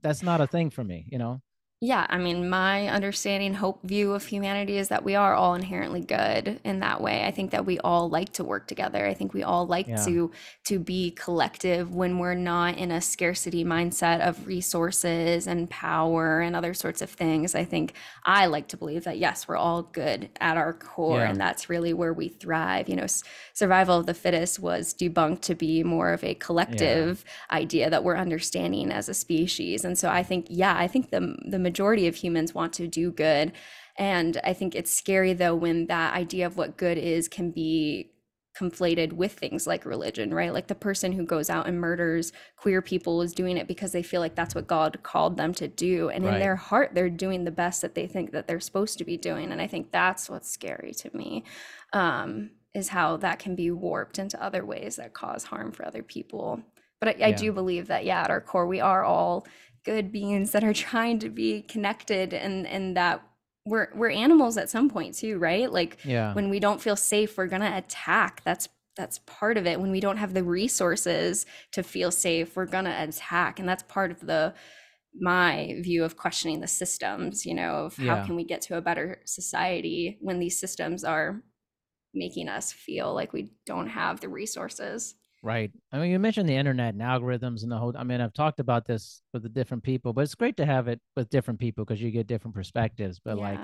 [0.03, 1.41] that's not a thing for me, you know.
[1.83, 6.01] Yeah, I mean, my understanding, hope, view of humanity is that we are all inherently
[6.01, 7.23] good in that way.
[7.25, 9.03] I think that we all like to work together.
[9.07, 9.95] I think we all like Yeah.
[10.05, 10.29] to
[10.65, 16.55] to be collective when we're not in a scarcity mindset of resources and power and
[16.55, 17.55] other sorts of things.
[17.55, 17.93] I think
[18.25, 21.31] I like to believe that yes, we're all good at our core, Yeah.
[21.31, 22.89] and that's really where we thrive.
[22.89, 23.23] You know, s-
[23.53, 28.17] survival of the fittest was debunked to be more of a collective idea that we're
[28.17, 29.83] understanding as a species.
[29.83, 33.11] And so I think, yeah, I think the the majority of humans want to do
[33.11, 33.53] good.
[33.97, 38.11] And I think it's scary though when that idea of what good is can be
[38.59, 40.53] conflated with things like religion, right?
[40.53, 44.03] Like the person who goes out and murders queer people is doing it because they
[44.03, 46.09] feel like that's what God called them to do.
[46.09, 49.05] And in their heart, they're doing the best that they think that they're supposed to
[49.05, 49.51] be doing.
[49.53, 51.45] And I think that's what's scary to me.
[51.93, 56.03] Um, is how that can be warped into other ways that cause harm for other
[56.03, 56.61] people.
[56.99, 57.35] But I, I Yeah.
[57.35, 59.45] do believe that, yeah, at our core, we are all
[59.85, 63.23] good beings that are trying to be connected and and that
[63.65, 65.71] we're we're animals at some point too, right?
[65.71, 66.33] Like Yeah.
[66.33, 68.41] when we don't feel safe, we're gonna attack.
[68.43, 68.67] That's
[68.97, 69.79] that's part of it.
[69.79, 73.59] When we don't have the resources to feel safe, we're gonna attack.
[73.59, 74.53] And that's part of the
[75.19, 78.25] my view of questioning the systems, you know, of how Yeah.
[78.25, 81.43] can we get to a better society when these systems are
[82.13, 85.15] making us feel like we don't have the resources.
[85.43, 85.71] Right.
[85.91, 87.93] I mean, you mentioned the internet and algorithms and the whole.
[87.97, 90.87] I mean, I've talked about this with the different people, but it's great to have
[90.87, 93.19] it with different people because you get different perspectives.
[93.23, 93.59] But like,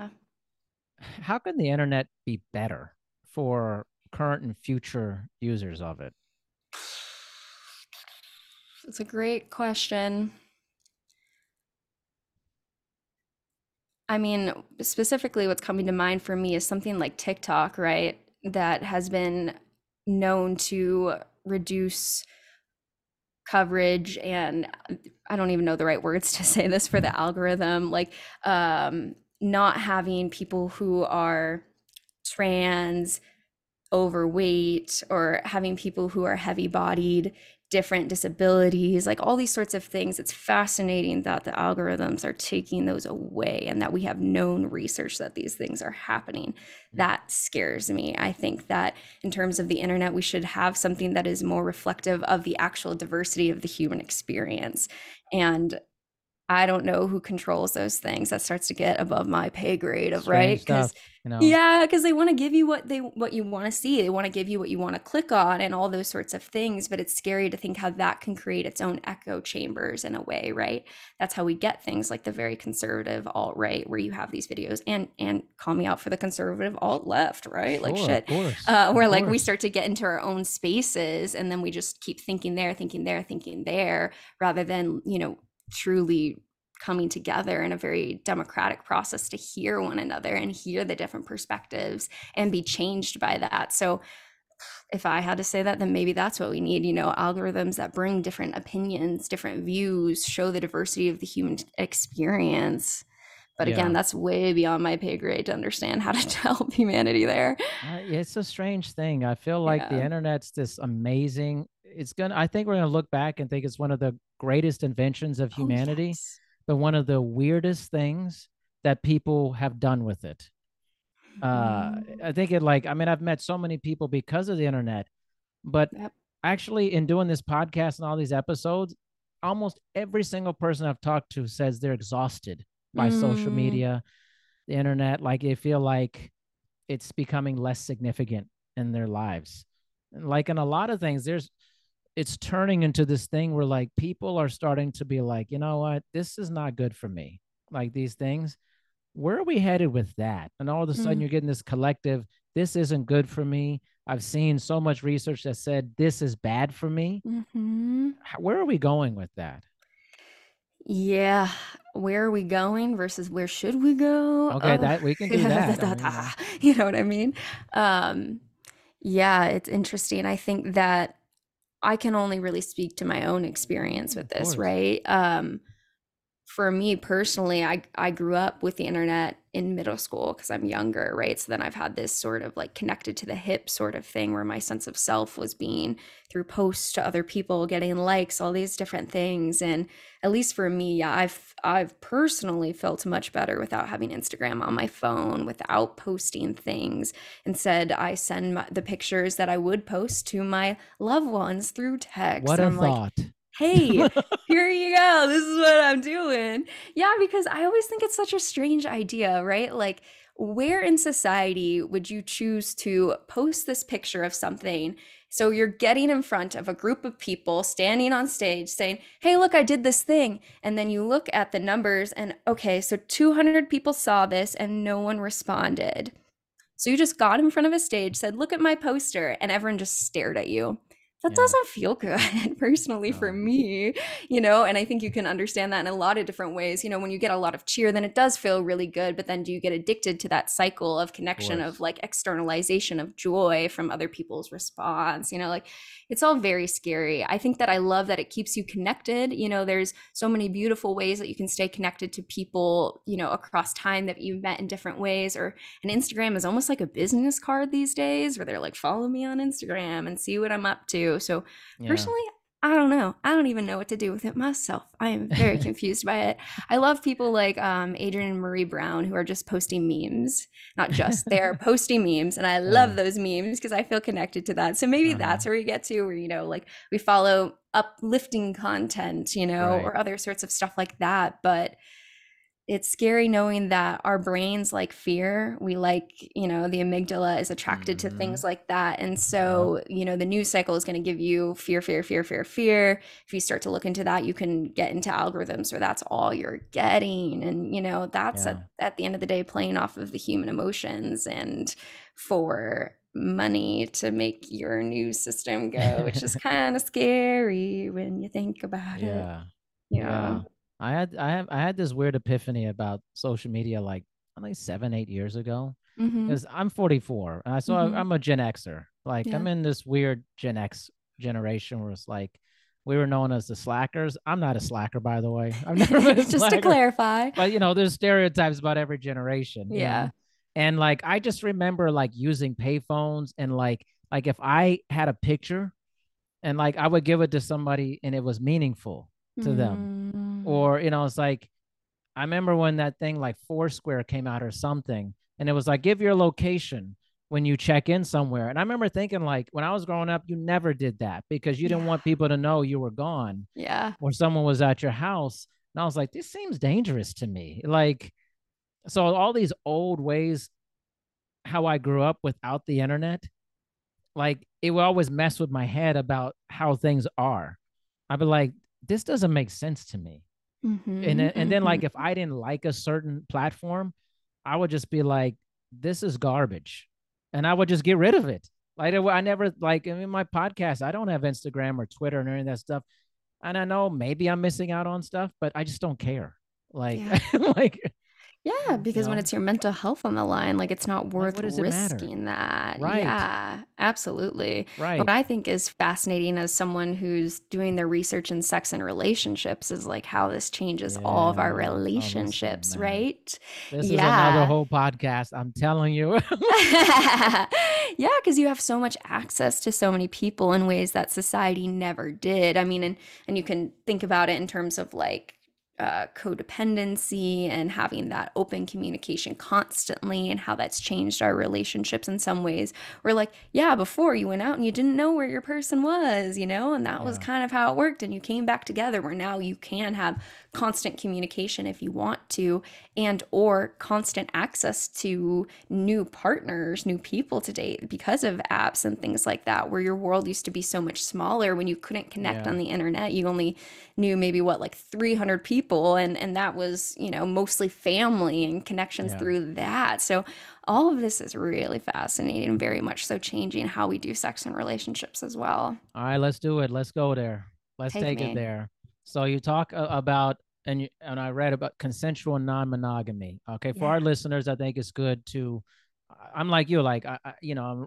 [1.22, 2.96] how can the internet be better
[3.32, 6.14] for current and future users of it?
[8.88, 10.32] It's a great question.
[14.10, 18.20] I mean, specifically, what's coming to mind for me is something like TikTok, right?
[18.44, 19.54] That has been
[20.08, 21.16] known to
[21.48, 22.24] reduce
[23.50, 24.68] coverage and
[25.30, 29.16] I don't even know the right words to say this for the algorithm, like um,
[29.40, 31.64] not having people who are
[32.26, 33.22] trans,
[33.94, 37.34] overweight, or having people who are heavy bodied
[37.70, 40.20] different disabilities, like all these sorts of things.
[40.20, 45.18] It's fascinating that the algorithms are taking those away and that we have known research
[45.18, 46.54] that these things are happening.
[46.54, 46.98] Mm.
[46.98, 48.16] That scares me.
[48.18, 51.64] I think that in terms of the internet, we should have something that is more
[51.64, 54.88] reflective of the actual diversity of the human experience.
[55.34, 55.78] And
[56.50, 58.30] I don't know who controls those things.
[58.30, 60.94] That starts to get above my pay grade of Strange right because
[61.26, 61.42] you know?
[61.42, 64.02] yeah, because they want to give you what they what you want to see.
[64.02, 66.34] They want to give you what you want to click on and all those sorts
[66.34, 66.88] of things.
[66.88, 70.22] But it's scary to think how that can create its own echo chambers in a
[70.22, 70.86] way, right?
[71.20, 74.48] That's how we get things like the very conservative alt right, where you have these
[74.48, 77.82] videos and and call me out for the conservative alt left, right?
[77.82, 78.32] Sure, like shit,
[78.70, 82.00] uh, where like we start to get into our own spaces and then we just
[82.00, 85.38] keep thinking there, thinking there, thinking there, rather than you know
[85.72, 86.38] truly
[86.80, 91.26] coming together in a very democratic process to hear one another and hear the different
[91.26, 93.74] perspectives and be changed by that.
[93.74, 94.02] So
[94.92, 97.76] if I had to say that, then maybe that's what we need, you know, algorithms
[97.76, 103.04] that bring different opinions, different views, show the diversity of the human experience.
[103.58, 103.94] But again, yeah.
[103.94, 107.58] that's way beyond my pay grade to understand how to help humanity there.
[107.84, 109.26] Uh, it's a strange thing.
[109.26, 109.98] I feel like yeah.
[109.98, 111.68] the internet's this amazing.
[111.96, 112.36] It's gonna.
[112.36, 115.52] I think we're gonna look back and think it's one of the greatest inventions of
[115.54, 116.06] oh, humanity.
[116.06, 118.50] Oh, yes but one of the weirdest things
[118.84, 120.50] that people have done with it.
[121.42, 122.26] Uh, mm-hmm.
[122.26, 125.08] I think it like, I mean, I've met so many people because of the internet,
[125.64, 126.12] but yep.
[126.44, 128.96] actually, in doing this podcast and all these episodes,
[129.42, 133.20] almost every single person I've talked to says they're exhausted by mm.
[133.20, 134.04] social media,
[134.68, 135.22] the internet.
[135.22, 136.32] Like they feel like
[136.88, 139.66] it's becoming less significant in their lives.
[140.12, 141.52] And like in a lot of things, there's
[142.18, 145.78] it's turning into this thing where like people are starting to be like, you know
[145.78, 147.40] what, this is not good for me.
[147.70, 148.58] Like these things,
[149.14, 150.52] where are we headed with that?
[150.60, 151.22] And all of a sudden, mm-hmm.
[151.22, 152.26] you're getting this collective.
[152.56, 153.84] This isn't good for me.
[154.08, 157.22] I've seen so much research that said this is bad for me.
[157.24, 158.10] Mm-hmm.
[158.40, 159.64] Where are we going with that?
[160.88, 161.50] Yeah,
[161.94, 164.54] where are we going versus where should we go?
[164.54, 164.78] Okay, oh.
[164.78, 165.84] that we can do that.
[165.84, 167.36] I mean, you know what I mean?
[167.74, 168.40] Um,
[169.02, 170.26] yeah, it's interesting.
[170.26, 171.18] I think that
[171.82, 175.02] I can only really speak to my own experience with this, right?
[175.06, 175.62] Um,
[176.48, 180.64] for me personally, I I grew up with the internet in middle school because I'm
[180.64, 181.38] younger, right?
[181.38, 184.32] So then I've had this sort of like connected to the hip sort of thing
[184.32, 185.98] where my sense of self was being
[186.30, 189.62] through posts to other people, getting likes, all these different things.
[189.62, 189.88] And
[190.24, 194.74] at least for me, yeah, I've I've personally felt much better without having Instagram on
[194.74, 197.12] my phone, without posting things.
[197.44, 201.98] Instead, I send my, the pictures that I would post to my loved ones through
[201.98, 202.48] text.
[202.48, 203.12] What a thought.
[203.18, 203.27] Like,
[203.58, 203.88] hey,
[204.48, 205.26] here you go.
[205.28, 206.66] This is what I'm doing.
[206.96, 209.74] Yeah, because I always think it's such a strange idea, right?
[209.74, 210.02] Like,
[210.36, 214.96] where in society would you choose to post this picture of something?
[215.30, 219.36] So you're getting in front of a group of people standing on stage saying, Hey,
[219.36, 220.40] look, I did this thing.
[220.64, 224.84] And then you look at the numbers and, okay, so 200 people saw this and
[224.84, 226.12] no one responded.
[226.78, 229.52] So you just got in front of a stage, said, Look at my poster, and
[229.52, 230.78] everyone just stared at you
[231.24, 231.36] that yeah.
[231.36, 232.20] doesn't feel good
[232.60, 233.18] personally no.
[233.18, 233.94] for me
[234.30, 236.84] you know and i think you can understand that in a lot of different ways
[236.84, 239.16] you know when you get a lot of cheer then it does feel really good
[239.16, 243.00] but then do you get addicted to that cycle of connection of, of like externalization
[243.00, 245.66] of joy from other people's response you know like
[246.10, 247.24] it's all very scary.
[247.26, 249.34] I think that i love that it keeps you connected.
[249.34, 253.18] You know there's so many beautiful ways that you can stay connected to people you
[253.18, 256.82] know across time that you've met in different ways or an instagram is almost like
[256.82, 260.52] a business card these days where they're like follow me on instagram and see what
[260.52, 261.20] i'm up to.
[261.20, 261.44] So
[261.80, 261.88] yeah.
[261.88, 262.22] personally,
[262.64, 263.16] I don't know.
[263.24, 264.84] I don't even know what to do with it myself.
[265.00, 266.38] I am very confused by it.
[266.70, 270.48] I love people like um, Adrienne and Maree Brown who are just posting memes.
[270.76, 272.38] Not just, they're posting memes.
[272.38, 274.76] And I love those memes because I feel connected to that.
[274.76, 275.20] So maybe uh-huh.
[275.20, 279.70] that's where we get to where, you know, like we follow uplifting content, you know,
[279.70, 279.84] right.
[279.86, 281.40] or other sorts of stuff like that.
[281.44, 281.76] But
[282.68, 285.58] it's scary knowing that our brains like fear.
[285.62, 288.02] We like, you know, the amygdala is attracted Mhm.
[288.02, 289.00] to things like that.
[289.00, 292.24] And so, you know, the news cycle is going to give you fear, fear, fear,
[292.26, 293.02] fear, fear.
[293.26, 296.34] If you start to look into that, you can get into algorithms where that's all
[296.34, 297.42] you're getting.
[297.44, 298.52] And, you know, that's Yeah.
[298.52, 301.74] at, at the end of the day playing off of the human emotions and
[302.16, 308.30] for money to make your news system go, which is kind of scary when you
[308.30, 309.04] think about it.
[309.04, 309.44] Yeah.
[309.90, 310.40] Yeah.
[310.40, 310.42] Yeah.
[310.80, 314.04] I had I have I had this weird epiphany about social media like
[314.38, 315.76] I think seven, eight years ago.
[315.98, 317.42] Because I'm 44.
[317.46, 317.96] And I so Mhm.
[317.96, 318.86] I, I'm a Gen Xer.
[319.04, 319.36] Like Yeah.
[319.38, 322.32] I'm in this weird Gen X generation where it's like
[322.86, 324.16] we were known as the slackers.
[324.26, 325.54] I'm not a slacker, by the way.
[325.66, 327.32] I've never been Just to clarify.
[327.32, 329.72] But you know, there's stereotypes about every generation.
[329.72, 330.04] you Yeah.
[330.06, 330.12] know?
[330.56, 335.14] And like I just remember like using payphones and like like if I had a
[335.16, 335.74] picture
[336.44, 339.10] and like I would give it to somebody and it was meaningful
[339.42, 339.97] to them Mm.
[340.48, 340.56] Mm-hmm.
[340.56, 341.50] or you know it's like
[342.16, 345.82] i remember when that thing like foursquare came out or something and it was like
[345.82, 346.96] give your location
[347.30, 348.48] when you check in somewhere.
[348.48, 351.60] And i remember thinking like when i was growing up you never did that because
[351.60, 353.94] you didn't want people to know you were gone yeah.
[354.00, 357.62] or someone was at your house and i was like this seems dangerous to me.
[357.66, 358.14] Like
[358.88, 360.50] so all these old ways
[361.44, 363.24] how i grew up without the internet
[364.16, 367.58] like it would always mess with my head about how things are.
[368.10, 368.54] I'd be like
[368.88, 370.24] this doesn't make sense to me
[370.68, 371.86] and then, and then like mhm.
[371.86, 373.94] if I didn't like a certain platform,
[374.46, 375.36] I would just be like,
[375.72, 376.88] this is garbage,
[377.34, 378.48] and I would just get rid of it.
[378.78, 382.30] Like I I never like in my podcast, I don't have Instagram or Twitter and
[382.30, 382.84] any of that stuff,
[383.44, 386.36] and I know maybe I'm missing out on stuff, but I just don't care.
[386.74, 387.20] Like Yeah.
[387.56, 387.80] like
[388.48, 389.20] Yeah, because when know?
[389.20, 391.96] it's your mental health on the line, like it's not worth what does it matter?
[391.96, 392.80] risking that.
[392.80, 393.04] Right.
[393.04, 394.68] Yeah, absolutely.
[394.78, 398.84] right, What I think is fascinating as someone who's doing their research in sex and
[398.84, 401.70] relationships is like how this changes all of our Yeah.
[401.70, 402.82] Oh, listen, relationships, man.
[402.82, 403.40] right?
[403.72, 404.46] this is another yeah.
[404.46, 405.30] whole podcast.
[405.34, 406.20] I'm telling you.
[407.98, 411.68] yeah, because you have so much access to so many people in ways that society
[411.68, 412.58] never did.
[412.58, 415.34] I mean, and and you can think about it in terms of like
[415.80, 422.18] uh, codependency and having that open communication constantly and how that's changed our relationships in
[422.18, 422.74] some ways.
[423.04, 426.38] We're like, yeah, before you went out and you didn't know where your person was,
[426.38, 429.02] you know, and that was kind of how it worked, and you came back together.
[429.02, 430.22] Where now you can have
[430.58, 432.62] constant communication if you want to
[432.96, 439.00] and or constant access to new partners new people to date because of apps and
[439.00, 442.10] things like that where your world used to be so much smaller when you couldn't
[442.10, 442.52] connect Yeah.
[442.52, 443.56] on the internet you only
[443.98, 448.66] knew maybe what like 300 people and and that was you know mostly family and
[448.66, 449.20] connections Yeah.
[449.20, 450.26] through that so
[450.68, 454.46] all of this is really fascinating and very much so changing how we do sex
[454.46, 456.70] and relationships as well All right, let's do it.
[456.72, 457.46] Let's go there.
[457.80, 458.70] Let's Take take it there.
[459.04, 460.38] So you talk about
[460.68, 463.40] and you, and I read about consensual non-monogamy.
[463.50, 465.64] Okay, for our listeners, I think it's good to.
[466.36, 467.86] I'm like you, like I, I you know, I'm,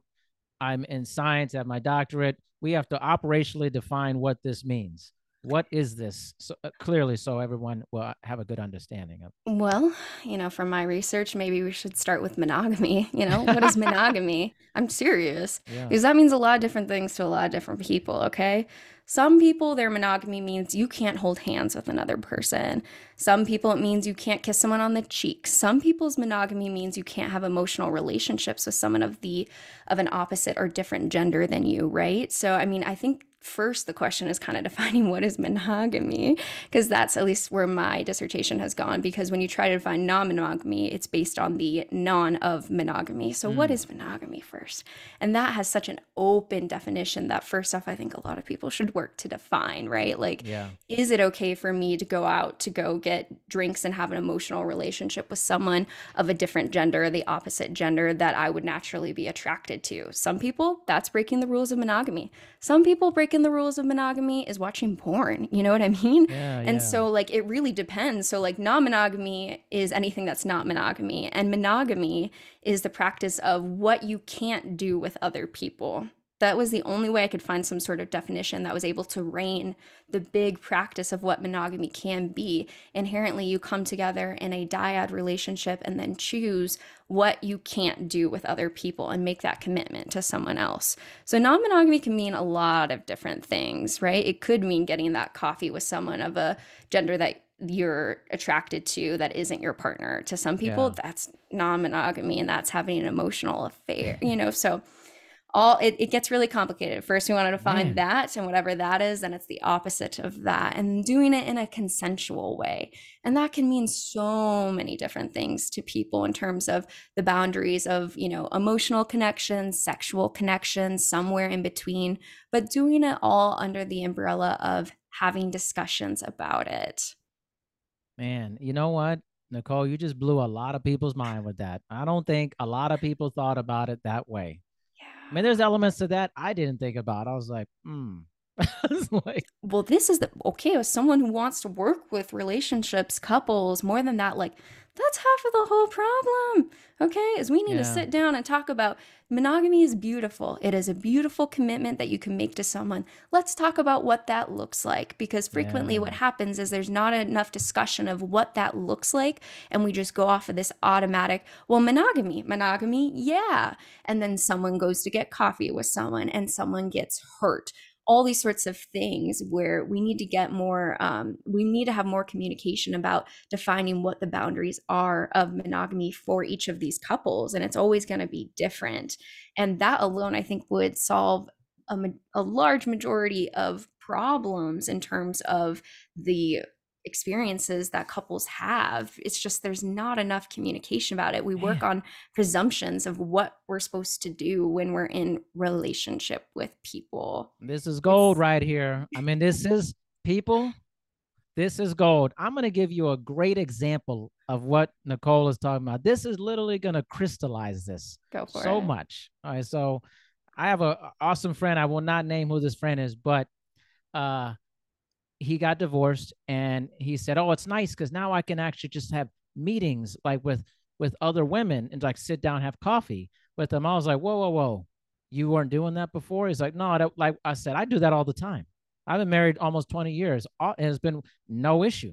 [0.61, 2.37] I'm in science, I have my doctorate.
[2.61, 5.13] We have to operationally define what this means.
[5.43, 6.35] What is this?
[6.39, 9.33] So uh, clearly, so everyone will have a good understanding of.
[9.47, 13.09] Well, you know, from my research, maybe we should start with monogamy.
[13.13, 14.55] You know, what is monogamy?
[14.75, 15.87] I'm serious Yeah.
[15.87, 18.67] because that means a lot of different things to a lot of different people, okay?
[19.07, 22.83] Some people, their monogamy means you can't hold hands with another person.
[23.17, 25.49] Some people, it means you can't kiss someone on the cheek.
[25.49, 29.49] Some people's monogamy means you can't have emotional relationships with someone of the
[29.89, 32.31] of an opposite or different gender than you, right?
[32.31, 36.37] So, I mean, I think first the question is kind of defining what is monogamy
[36.65, 40.05] because that's at least where my dissertation has gone because when you try to define
[40.07, 43.75] non-monogamy it's based on the non of monogamy so what Mm.
[43.75, 44.85] is monogamy first
[45.21, 48.45] and that has such an open definition that first off i think a lot of
[48.45, 50.71] people should work to define right like Yeah.
[50.89, 54.19] is it okay for me to go out to go get drinks and have an
[54.19, 59.13] emotional relationship with someone of a different gender, the opposite gender that I would naturally
[59.13, 60.09] be attracted to?
[60.13, 62.31] Some people, that's breaking the rules of monogamy.
[62.61, 65.47] Some people, breaking the rules of monogamy is watching porn.
[65.53, 66.27] You know what I mean?
[66.29, 66.59] Yeah.
[66.61, 66.85] And yeah.
[66.85, 68.29] so, like, it really depends.
[68.29, 73.63] So, like, non monogamy is anything that's not monogamy, and monogamy is the practice of
[73.63, 76.09] what you can't do with other people.
[76.41, 79.05] That was the only way I could find some sort of definition that was able
[79.05, 79.77] to rein
[80.11, 82.67] the big practice of what monogamy can be.
[82.95, 86.79] Inherently, you come together in a dyad relationship and then choose
[87.09, 90.97] what you can't do with other people and make that commitment to someone else.
[91.27, 94.25] So, non monogamy can mean a lot of different things, right?
[94.27, 96.57] It could mean getting that coffee with someone of a
[96.89, 100.23] gender that you're attracted to that isn't your partner.
[100.23, 101.03] To some people, Yeah.
[101.03, 104.51] that's non monogamy and that's having an emotional affair, you know?
[104.51, 104.81] So,
[105.55, 107.05] all it, it gets really complicated.
[107.05, 107.95] First, we wanted to find Man.
[107.97, 111.59] that, and whatever that is, then it's the opposite of that, and doing it in
[111.59, 112.93] a consensual way.
[113.25, 116.87] And that can mean so many different things to people in terms of
[117.17, 122.19] the boundaries of, you know, emotional connections, sexual connections, somewhere in between,
[122.53, 127.15] but doing it all under the umbrella of having discussions about it.
[128.17, 129.21] Man, you know what,
[129.51, 131.83] Nicole, you just blew a lot of people's mind with that.
[131.91, 134.61] I don't think a lot of people thought about it that way.
[135.31, 137.29] I mean, there's elements to that I didn't think about.
[137.29, 138.19] I was like, hmm.
[139.25, 143.83] Like, well this is the okay as someone who wants to work with relationships couples
[143.83, 144.53] more than that like
[144.97, 146.71] that's half of the whole problem
[147.01, 148.99] okay is we need to sit down and talk about
[149.31, 150.59] monogamy is beautiful.
[150.61, 153.05] It is a beautiful commitment that you can make to someone.
[153.31, 157.53] Let's talk about what that looks like because frequently what happens is there's not enough
[157.53, 161.81] discussion of what that looks like and we just go off of this automatic well
[161.81, 163.75] monogamy monogamy yeah
[164.05, 167.73] and then someone goes to get coffee with someone and someone gets hurt
[168.11, 171.93] all these sorts of things where we need to get more um, we need to
[171.93, 176.99] have more communication about defining what the boundaries are of monogamy for each of these
[176.99, 179.17] couples and it's always going to be different.
[179.57, 181.49] And that alone i think would solve
[181.89, 181.97] a,
[182.35, 185.81] a large majority of problems in terms of
[186.17, 186.63] the
[187.05, 192.03] experiences that couples have it's just there's not enough communication about it we work on
[192.35, 198.01] presumptions of what we're supposed to do when we're in relationship with people this is
[198.01, 199.07] gold right here.
[199.17, 199.95] I mean, this is
[200.25, 200.73] people.
[201.57, 202.33] This is gold.
[202.39, 206.03] I'm going to give you a great example of what Nicole is talking about.
[206.03, 208.19] This is literally going to crystallize this.
[208.33, 209.31] go for so it much.
[209.45, 210.01] All right, so
[210.57, 211.79] I have a a awesome friend.
[211.79, 213.47] I will not name who this friend is, but
[214.15, 214.55] uh,
[215.41, 219.13] he got divorced, and he said, "Oh, it's nice because now I can actually just
[219.13, 220.63] have meetings like with
[220.99, 224.39] with other women and like sit down have coffee with them." I was like, "Whoa,
[224.39, 224.87] whoa, whoa!
[225.31, 228.13] You weren't doing that before?" He's like, "No, that, like I said, I do that
[228.13, 228.67] all the time.
[229.07, 230.47] I've been married almost 20 years.
[230.61, 232.13] All, it has been no issue."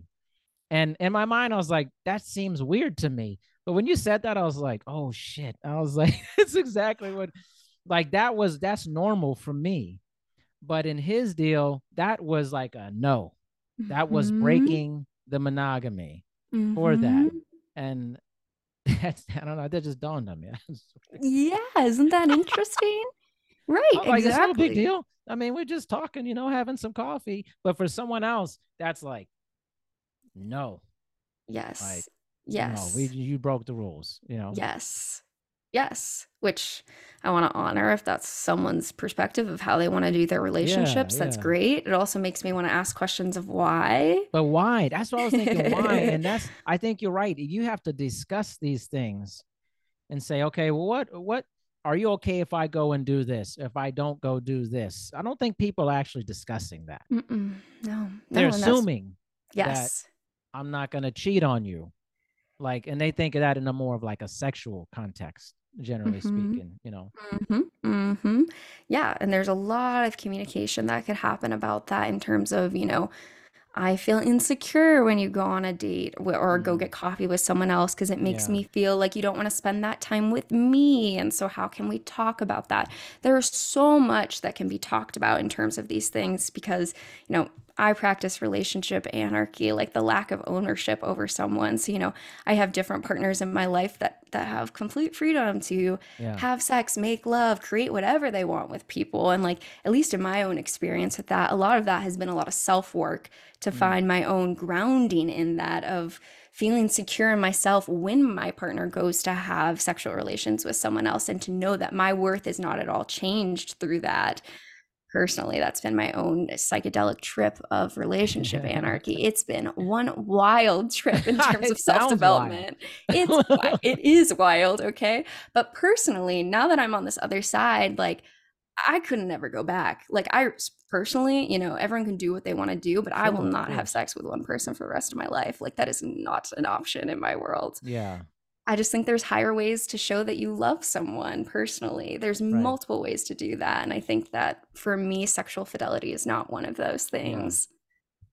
[0.72, 3.98] And in my mind, I was like, "That seems weird to me." But when you
[3.98, 7.30] said that, I was like, "Oh shit!" I was like, "It's exactly what."
[7.86, 10.00] Like that was that's normal for me,
[10.68, 13.34] but in his deal, that was like a no.
[13.90, 16.26] That was Mhm, breaking the monogamy,
[16.76, 17.26] for that.
[17.28, 17.42] mhm.
[17.76, 18.20] and
[19.02, 19.68] that's I don't know.
[19.68, 20.52] That just dawned on me.
[21.22, 23.04] yeah isn't that interesting
[23.68, 25.08] right I'm like, it's no exactly big deal.
[25.30, 27.46] I mean, we're just talking, you know, having some coffee.
[27.64, 29.28] But for someone else, that's like,
[30.36, 30.82] no,
[31.48, 32.10] yes
[32.48, 34.54] no, yes we you broke the rules, you know.
[34.54, 35.22] Yes.
[35.72, 36.28] Yes.
[36.40, 36.84] Which
[37.24, 40.42] I want to honor if that's someone's perspective of how they want to do their
[40.42, 41.16] relationships.
[41.16, 41.42] That's yeah.
[41.42, 41.88] great.
[41.88, 44.26] It also makes me want to ask questions of why.
[44.32, 44.90] But why?
[44.90, 45.72] That's what I was thinking.
[45.72, 45.96] Why?
[45.96, 47.38] And that's I think you're right.
[47.38, 49.44] You have to discuss these things
[50.10, 51.46] and say, okay, well, what what
[51.84, 53.58] are you okay if I go and do this?
[53.60, 55.12] If I don't go do this?
[55.16, 57.02] I don't think people are actually discussing that.
[57.12, 57.56] Mm-mm.
[57.84, 58.10] No.
[58.30, 59.16] They're no, assuming
[59.54, 60.06] Yes.
[60.54, 61.92] I'm not gonna cheat on you.
[62.60, 66.22] Like, and they think of that in a more of like a sexual context, generally
[66.22, 66.22] Mhm.
[66.22, 67.12] speaking, you know.
[67.34, 67.62] Mm-hmm.
[67.86, 68.44] Mm-hmm.
[68.88, 69.18] Yeah.
[69.22, 72.86] And there's a lot of communication that could happen about that in terms of, you
[72.86, 73.10] know,
[73.76, 76.80] I feel insecure when you go on a date or go Mhm.
[76.80, 78.52] get coffee with someone else because it makes Yeah.
[78.52, 81.18] me feel like you don't want to spend that time with me.
[81.18, 82.92] And so, how can we talk about that?
[83.24, 86.94] There's so much that can be talked about in terms of these things because,
[87.30, 91.78] you know, I practice relationship anarchy, like the lack of ownership over someone.
[91.78, 92.14] So, you know,
[92.46, 96.42] I have different partners in my life that that have complete freedom to Yeah.
[96.42, 99.32] have sex, make love, create whatever they want with people.
[99.32, 102.18] And like, at least in my own experience with that, a lot of that has
[102.18, 103.30] been a lot of self work
[103.62, 103.72] to Mm.
[103.72, 106.20] find my own grounding in that of
[106.52, 111.30] feeling secure in myself when my partner goes to have sexual relations with someone else
[111.30, 114.42] and to know that my worth is not at all changed through that.
[115.12, 119.24] Personally, that's been my own psychedelic trip of relationship anarchy.
[119.24, 122.10] It's been one wild trip in terms of sounds self wild.
[122.12, 122.78] development.
[123.10, 125.26] It's it is wild, okay?
[125.54, 128.24] But personally, now that I'm on this other side, like
[128.86, 130.06] I couldn't ever go back.
[130.10, 130.50] Like I
[130.90, 133.72] personally, you know, everyone can do what they want to do, but I will not
[133.72, 135.62] have sex with one person for the rest of my life.
[135.62, 137.80] Like that is not an option in my world.
[137.82, 138.22] Yeah.
[138.68, 142.18] I just think there's higher ways to show that you love someone personally.
[142.18, 146.26] There's multiple ways to do that, and I think that for me, sexual fidelity is
[146.26, 147.70] not one of those things.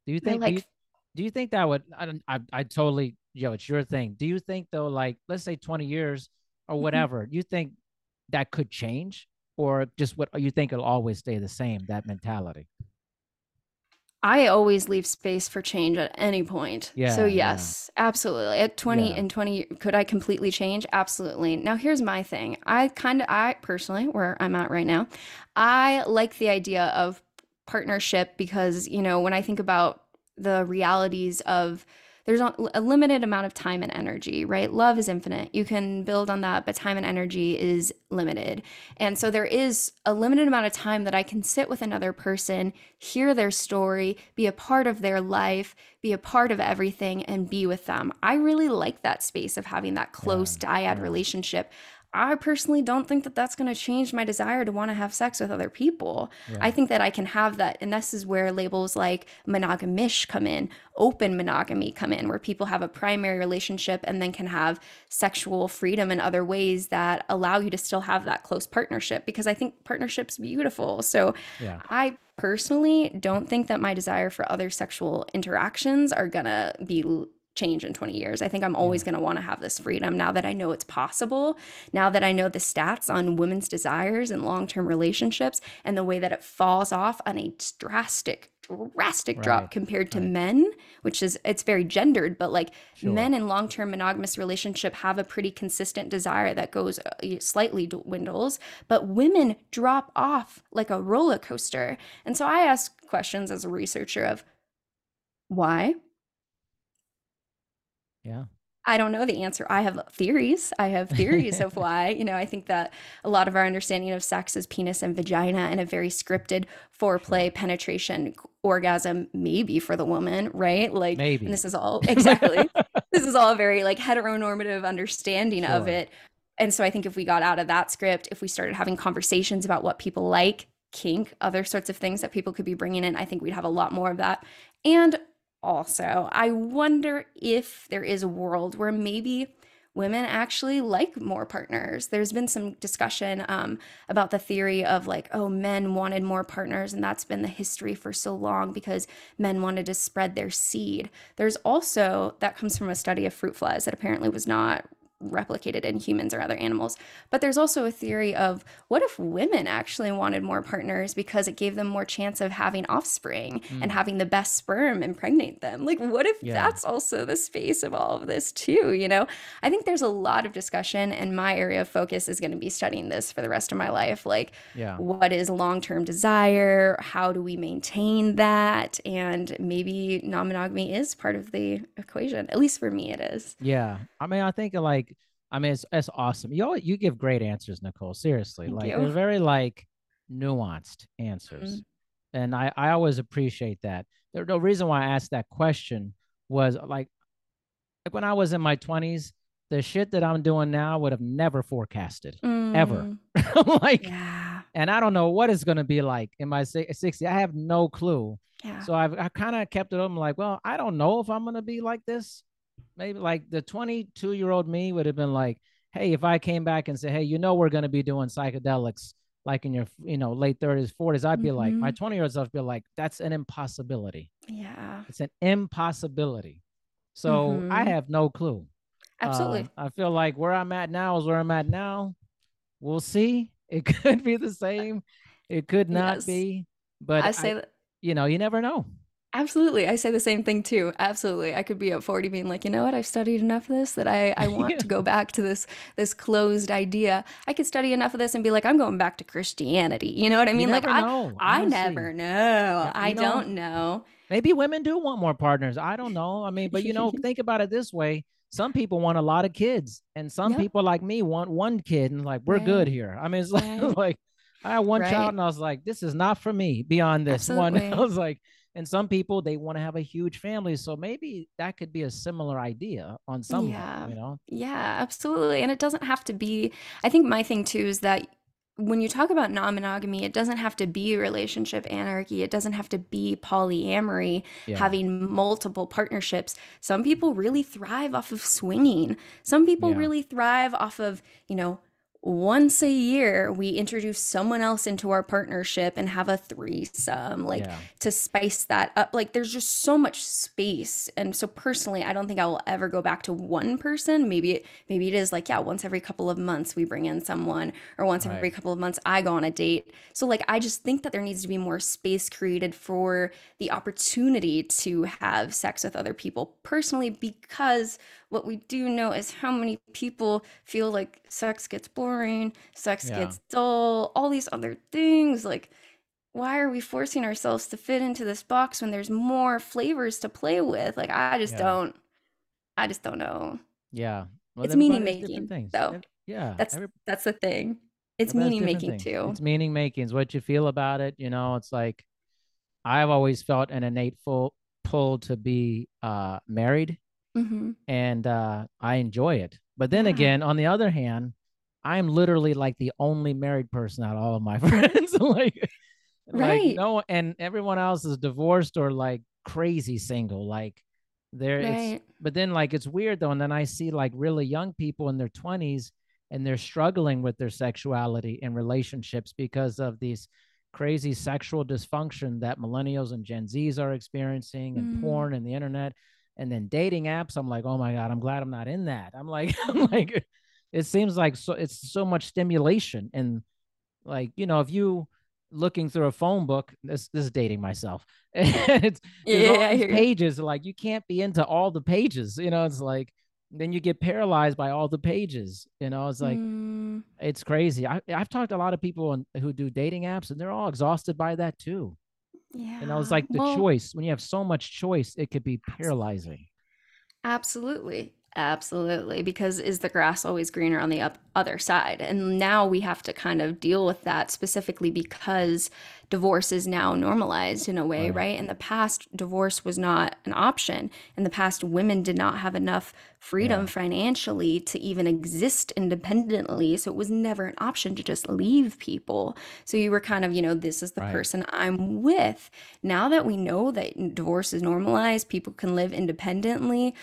[0.07, 0.67] Do you think do, you, like-
[1.15, 4.15] do you think that would I don't I, I totally yo, it's your thing.
[4.19, 6.29] Do you think though, like let's say 20 years
[6.69, 6.81] or Mhm.
[6.81, 7.73] whatever, you think
[8.31, 9.29] that could change?
[9.57, 12.67] Or just what you think it'll always stay the same, that mentality?
[14.25, 16.93] I always leave space for change at any point.
[16.95, 17.53] Yeah, So yeah.
[17.53, 18.59] yes, absolutely.
[18.59, 19.17] At 20 Yeah.
[19.17, 20.87] and 20 could I completely change?
[20.95, 21.57] Absolutely.
[21.57, 22.57] Now here's my thing.
[22.65, 25.09] I kind of I personally where I'm at right now,
[25.57, 27.23] I like the idea of
[27.67, 30.01] partnership because, you know, when I think about
[30.39, 31.85] the realities of
[32.25, 34.73] there's a limited amount of time and energy, right?
[34.73, 35.55] Love is infinite.
[35.55, 38.63] You can build on that, but time and energy is limited.
[38.97, 42.15] And so there is a limited amount of time that I can sit with another
[42.15, 47.25] person, hear their story, be a part of their life, be a part of everything,
[47.25, 48.13] and be with them.
[48.23, 51.01] I really like that space of having that close dyad yeah.
[51.01, 51.73] relationship.
[52.15, 55.13] I personally don't think that that's going to change my desire to want to have
[55.13, 56.31] sex with other people.
[56.61, 57.77] I think that I can have that.
[57.81, 62.67] And this is where labels like monogamish come in, open monogamy come in, where people
[62.67, 67.59] have a primary relationship and then can have sexual freedom in other ways that allow
[67.59, 69.27] you to still have that close partnership.
[69.27, 71.03] Because I think partnership's beautiful.
[71.03, 71.81] So Yeah.
[71.91, 77.05] I personally don't think that my desire for other sexual interactions are going to be
[77.55, 78.43] change in 20 years.
[78.43, 80.73] I think I'm always going to want to have this freedom now that I know
[80.73, 81.57] it's possible,
[81.93, 86.19] now that I know the stats on women's desires and long-term relationships and the way
[86.19, 88.51] that it falls off on a drastic
[88.95, 90.29] drastic drop compared to Right.
[90.31, 90.71] men,
[91.03, 93.13] which is it's very gendered, but like Sure.
[93.13, 98.59] men in long-term monogamous relationship have a pretty consistent desire that goes uh, slightly dwindles,
[98.89, 101.99] but women drop off like a roller coaster.
[102.25, 104.45] And so I ask questions as a researcher of
[105.49, 105.97] why?
[108.25, 108.45] Yeah.
[108.87, 109.67] I don't know the answer.
[109.71, 110.73] I have theories.
[110.79, 112.11] I have theories of why.
[112.11, 112.93] You know, I think that
[113.25, 116.67] a lot of our understanding of sex is penis and vagina and a very scripted
[116.99, 120.93] foreplay, penetration, orgasm, maybe for the woman, right?
[120.93, 121.47] Like, Maybe.
[121.47, 122.69] and this is all exactly.
[123.13, 126.11] this is all very like heteronormative understanding of it.
[126.59, 128.97] And so I think if we got out of that script, if we started having
[128.97, 133.03] conversations about what people like, kink, other sorts of things that people could be bringing
[133.03, 134.45] in, I think we'd have a lot more of that.
[134.85, 135.19] And
[135.65, 139.55] also, I wonder if there is a world where maybe
[139.95, 142.09] women actually like more partners.
[142.09, 146.93] There's been some discussion um, about the theory of like, oh, men wanted more partners,
[146.93, 149.07] and that's been the history for so long because
[149.39, 151.11] men wanted to spread their seed.
[151.37, 154.85] There's also, that comes from a study of fruit flies that apparently was not
[155.25, 156.97] replicated in humans or other animals.
[157.31, 161.57] But there's also a theory of what if women actually wanted more partners because it
[161.57, 163.83] gave them more chance of having offspring hmm.
[163.83, 165.85] and having the best sperm impregnate them?
[165.85, 166.55] Like, what if Yeah.
[166.55, 168.93] that's also the space of all of this too?
[168.93, 169.27] You know,
[169.63, 172.57] I think there's a lot of discussion, and my area of focus is going to
[172.57, 174.27] be studying this for the rest of my life.
[174.27, 174.97] Like, Yeah.
[174.99, 176.97] what is long term desire?
[177.01, 179.01] How do we maintain that?
[179.05, 182.49] And maybe non monogamy is part of the equation.
[182.51, 183.57] At least for me, it is.
[183.61, 183.99] Yeah.
[184.21, 185.14] I mean, I think like,
[185.55, 186.53] I mean, it's it's awesome.
[186.53, 188.13] You you give great answers, Nicole.
[188.15, 188.99] Seriously, Thank like you.
[188.99, 189.87] they're very like
[190.31, 191.83] nuanced answers,
[192.33, 194.07] and I I always appreciate that.
[194.33, 196.15] The, the reason why I asked that question
[196.49, 197.09] was like,
[198.05, 199.33] like when I was in my twenties,
[199.71, 203.15] the shit that I'm doing now would have never forecasted, ever.
[203.37, 204.63] Mm, like, Yeah.
[204.75, 207.27] and I don't know what it's gonna be like in my si- 60.
[207.29, 208.39] I have no clue.
[208.65, 208.83] Yeah.
[208.83, 211.45] So I've I kind of kept it open, like, well, I don't know if I'm
[211.45, 212.43] gonna be like this.
[212.97, 215.59] Maybe like the 22 year old me would have been like,
[215.93, 219.15] hey, if I came back and said, hey, you know, we're gonna be doing psychedelics
[219.45, 222.37] like in your you know late 30s, 40s, I'd be like, my 20 year olds,
[222.37, 224.31] I'd be like, that's an impossibility.
[224.49, 225.03] yeah.
[225.09, 226.63] It's an impossibility.
[227.15, 227.89] So I Mhm.
[227.89, 228.67] have no clue.
[229.21, 229.69] Absolutely.
[229.77, 232.15] Uh, I feel like where I'm at now is where I'm at now.
[232.81, 233.53] We'll see.
[233.69, 235.03] It could be the same.
[235.49, 236.27] It could not Yes.
[236.27, 236.67] be.
[237.01, 237.71] But I I say that.
[238.01, 238.87] you know, you never know.
[239.35, 239.89] Absolutely.
[239.89, 240.93] I say the same thing too.
[240.99, 241.55] Absolutely.
[241.57, 242.95] I could be at 40 being like, you know what?
[242.95, 245.67] I've studied enough of this that I, I want to go back to this
[245.97, 247.25] this closed idea.
[247.49, 250.09] I could study enough of this and be like, I'm going back to Christianity.
[250.09, 250.71] You know what I mean?
[250.71, 252.91] Like never I know, I never know.
[252.95, 254.05] I know- don't know.
[254.31, 255.77] Maybe women do want more partners.
[255.77, 256.45] I don't know.
[256.45, 258.25] I mean, but you know, think about it this way.
[258.51, 260.61] Some people want a lot of kids, and some Yep.
[260.61, 263.19] people like me want one kid, and like we're good here.
[263.21, 263.97] I mean, it's like, Right.
[263.97, 264.17] like
[264.65, 265.11] I had one Right.
[265.11, 266.83] child, and I was like, this is not for me.
[266.83, 268.41] Beyond this one, I was like,
[268.75, 272.03] and some people they want to have a huge family, so maybe that could be
[272.03, 274.09] a similar idea on some level, Yeah.
[274.09, 274.39] you know.
[274.49, 275.63] Yeah, absolutely.
[275.63, 276.73] And it doesn't have to be,
[277.03, 278.27] I think my thing too is that
[278.77, 282.43] when you talk about non monogamy, it doesn't have to be relationship anarchy.
[282.43, 284.79] It doesn't have to be polyamory, Yeah.
[284.79, 286.57] having multiple partnerships.
[286.81, 289.17] Some people really thrive off of swinging.
[289.45, 289.97] Some people Yeah.
[289.99, 291.79] really thrive off of, you know,
[292.27, 297.65] once a year we introduce someone else into our partnership and have a threesome like
[297.65, 297.77] Yeah.
[298.01, 299.11] to spice that up.
[299.13, 301.11] Like there's just so much space.
[301.19, 304.27] And so personally i don't think i will ever go back to one person.
[304.27, 307.23] Maybe it maybe it is like yeah once every couple of months we bring in
[307.23, 309.93] someone or once every couple of months i go on a date.
[310.15, 313.71] So like i just think that there needs to be more space created for the
[313.71, 317.99] opportunity to have sex with other people personally because
[318.35, 323.21] what we do know is how many people feel like sex gets boring, sex Yeah.
[323.21, 325.45] gets dull, all these other things.
[325.45, 325.71] Like,
[326.33, 330.29] why are we forcing ourselves to fit into this box when there's more flavors to
[330.29, 330.97] play with?
[330.97, 331.59] Like, I just Yeah.
[331.61, 331.97] don't,
[332.77, 333.61] I just don't know.
[333.93, 334.27] Yeah.
[334.57, 336.01] Well, It's meaning everybody has different making, though.
[336.27, 336.55] Yeah.
[336.59, 337.79] That's every- that's the thing.
[338.19, 339.05] It's meaning making things.
[339.05, 339.29] too.
[339.31, 340.05] It's meaning making.
[340.05, 341.15] It's what you feel about it.
[341.19, 342.05] You know, it's like
[342.85, 344.55] I've always felt an innate full
[344.85, 346.99] pull to be uh married
[347.35, 349.59] hmm and uh I enjoy it.
[349.77, 350.11] But then Yeah.
[350.11, 351.33] again, on the other hand,
[351.85, 355.13] I'm literally like the only married person out of all of my friends.
[355.15, 355.55] like,
[356.33, 356.77] like Right.
[356.77, 360.47] no, and everyone else is divorced or like crazy single.
[360.47, 360.83] Like,
[361.33, 362.03] there, Right.
[362.21, 365.19] but then like it's weird though, and then I see like really young people in
[365.19, 365.93] their 20s
[366.31, 370.29] and they're struggling with their sexuality and relationships because of these
[370.73, 375.01] crazy sexual dysfunction that millennials and Gen Zs are experiencing and Mm.
[375.01, 375.93] porn and the internet
[376.37, 377.37] and then dating apps.
[377.37, 379.13] I'm like, oh my God, I'm glad I'm not in that.
[379.15, 380.27] I'm like, I'm like,
[380.73, 383.43] it seems like so it's so much stimulation and
[384.05, 385.09] like, you know, if you
[385.51, 388.05] looking through a phone book, this this is dating myself.
[388.35, 390.03] it's Yeah, I these hear you.
[390.03, 393.13] pages like you can't be into all the pages you know it's like
[393.51, 397.87] then you get paralyzed by all the pages you know it's like Mm, it's crazy
[397.87, 400.51] I, i've talked to a lot of people on, who do dating apps and they're
[400.51, 401.97] all exhausted by that too
[402.55, 402.81] yeah.
[402.81, 405.45] you know it's like the Well, choice when you have so much choice it could
[405.45, 406.47] be paralyzing
[407.25, 408.13] Absolutely.
[408.37, 409.23] Absolutely.
[409.23, 412.01] Because is the grass always greener on the up other side?
[412.01, 415.71] And now we have to kind of deal with that specifically because
[416.11, 418.15] divorce is now normalized in a way, Right.
[418.17, 418.39] right?
[418.39, 420.91] In the past, divorce was not an option.
[421.17, 423.67] In the past, women did not have enough freedom Yeah.
[423.67, 426.77] financially to even exist independently.
[426.77, 429.37] So it was never an option to just leave people.
[429.65, 431.13] So you were kind of, you know, this is the Right.
[431.13, 432.51] person I'm with.
[432.83, 436.95] Now that we know that divorce is normalized, people can live independently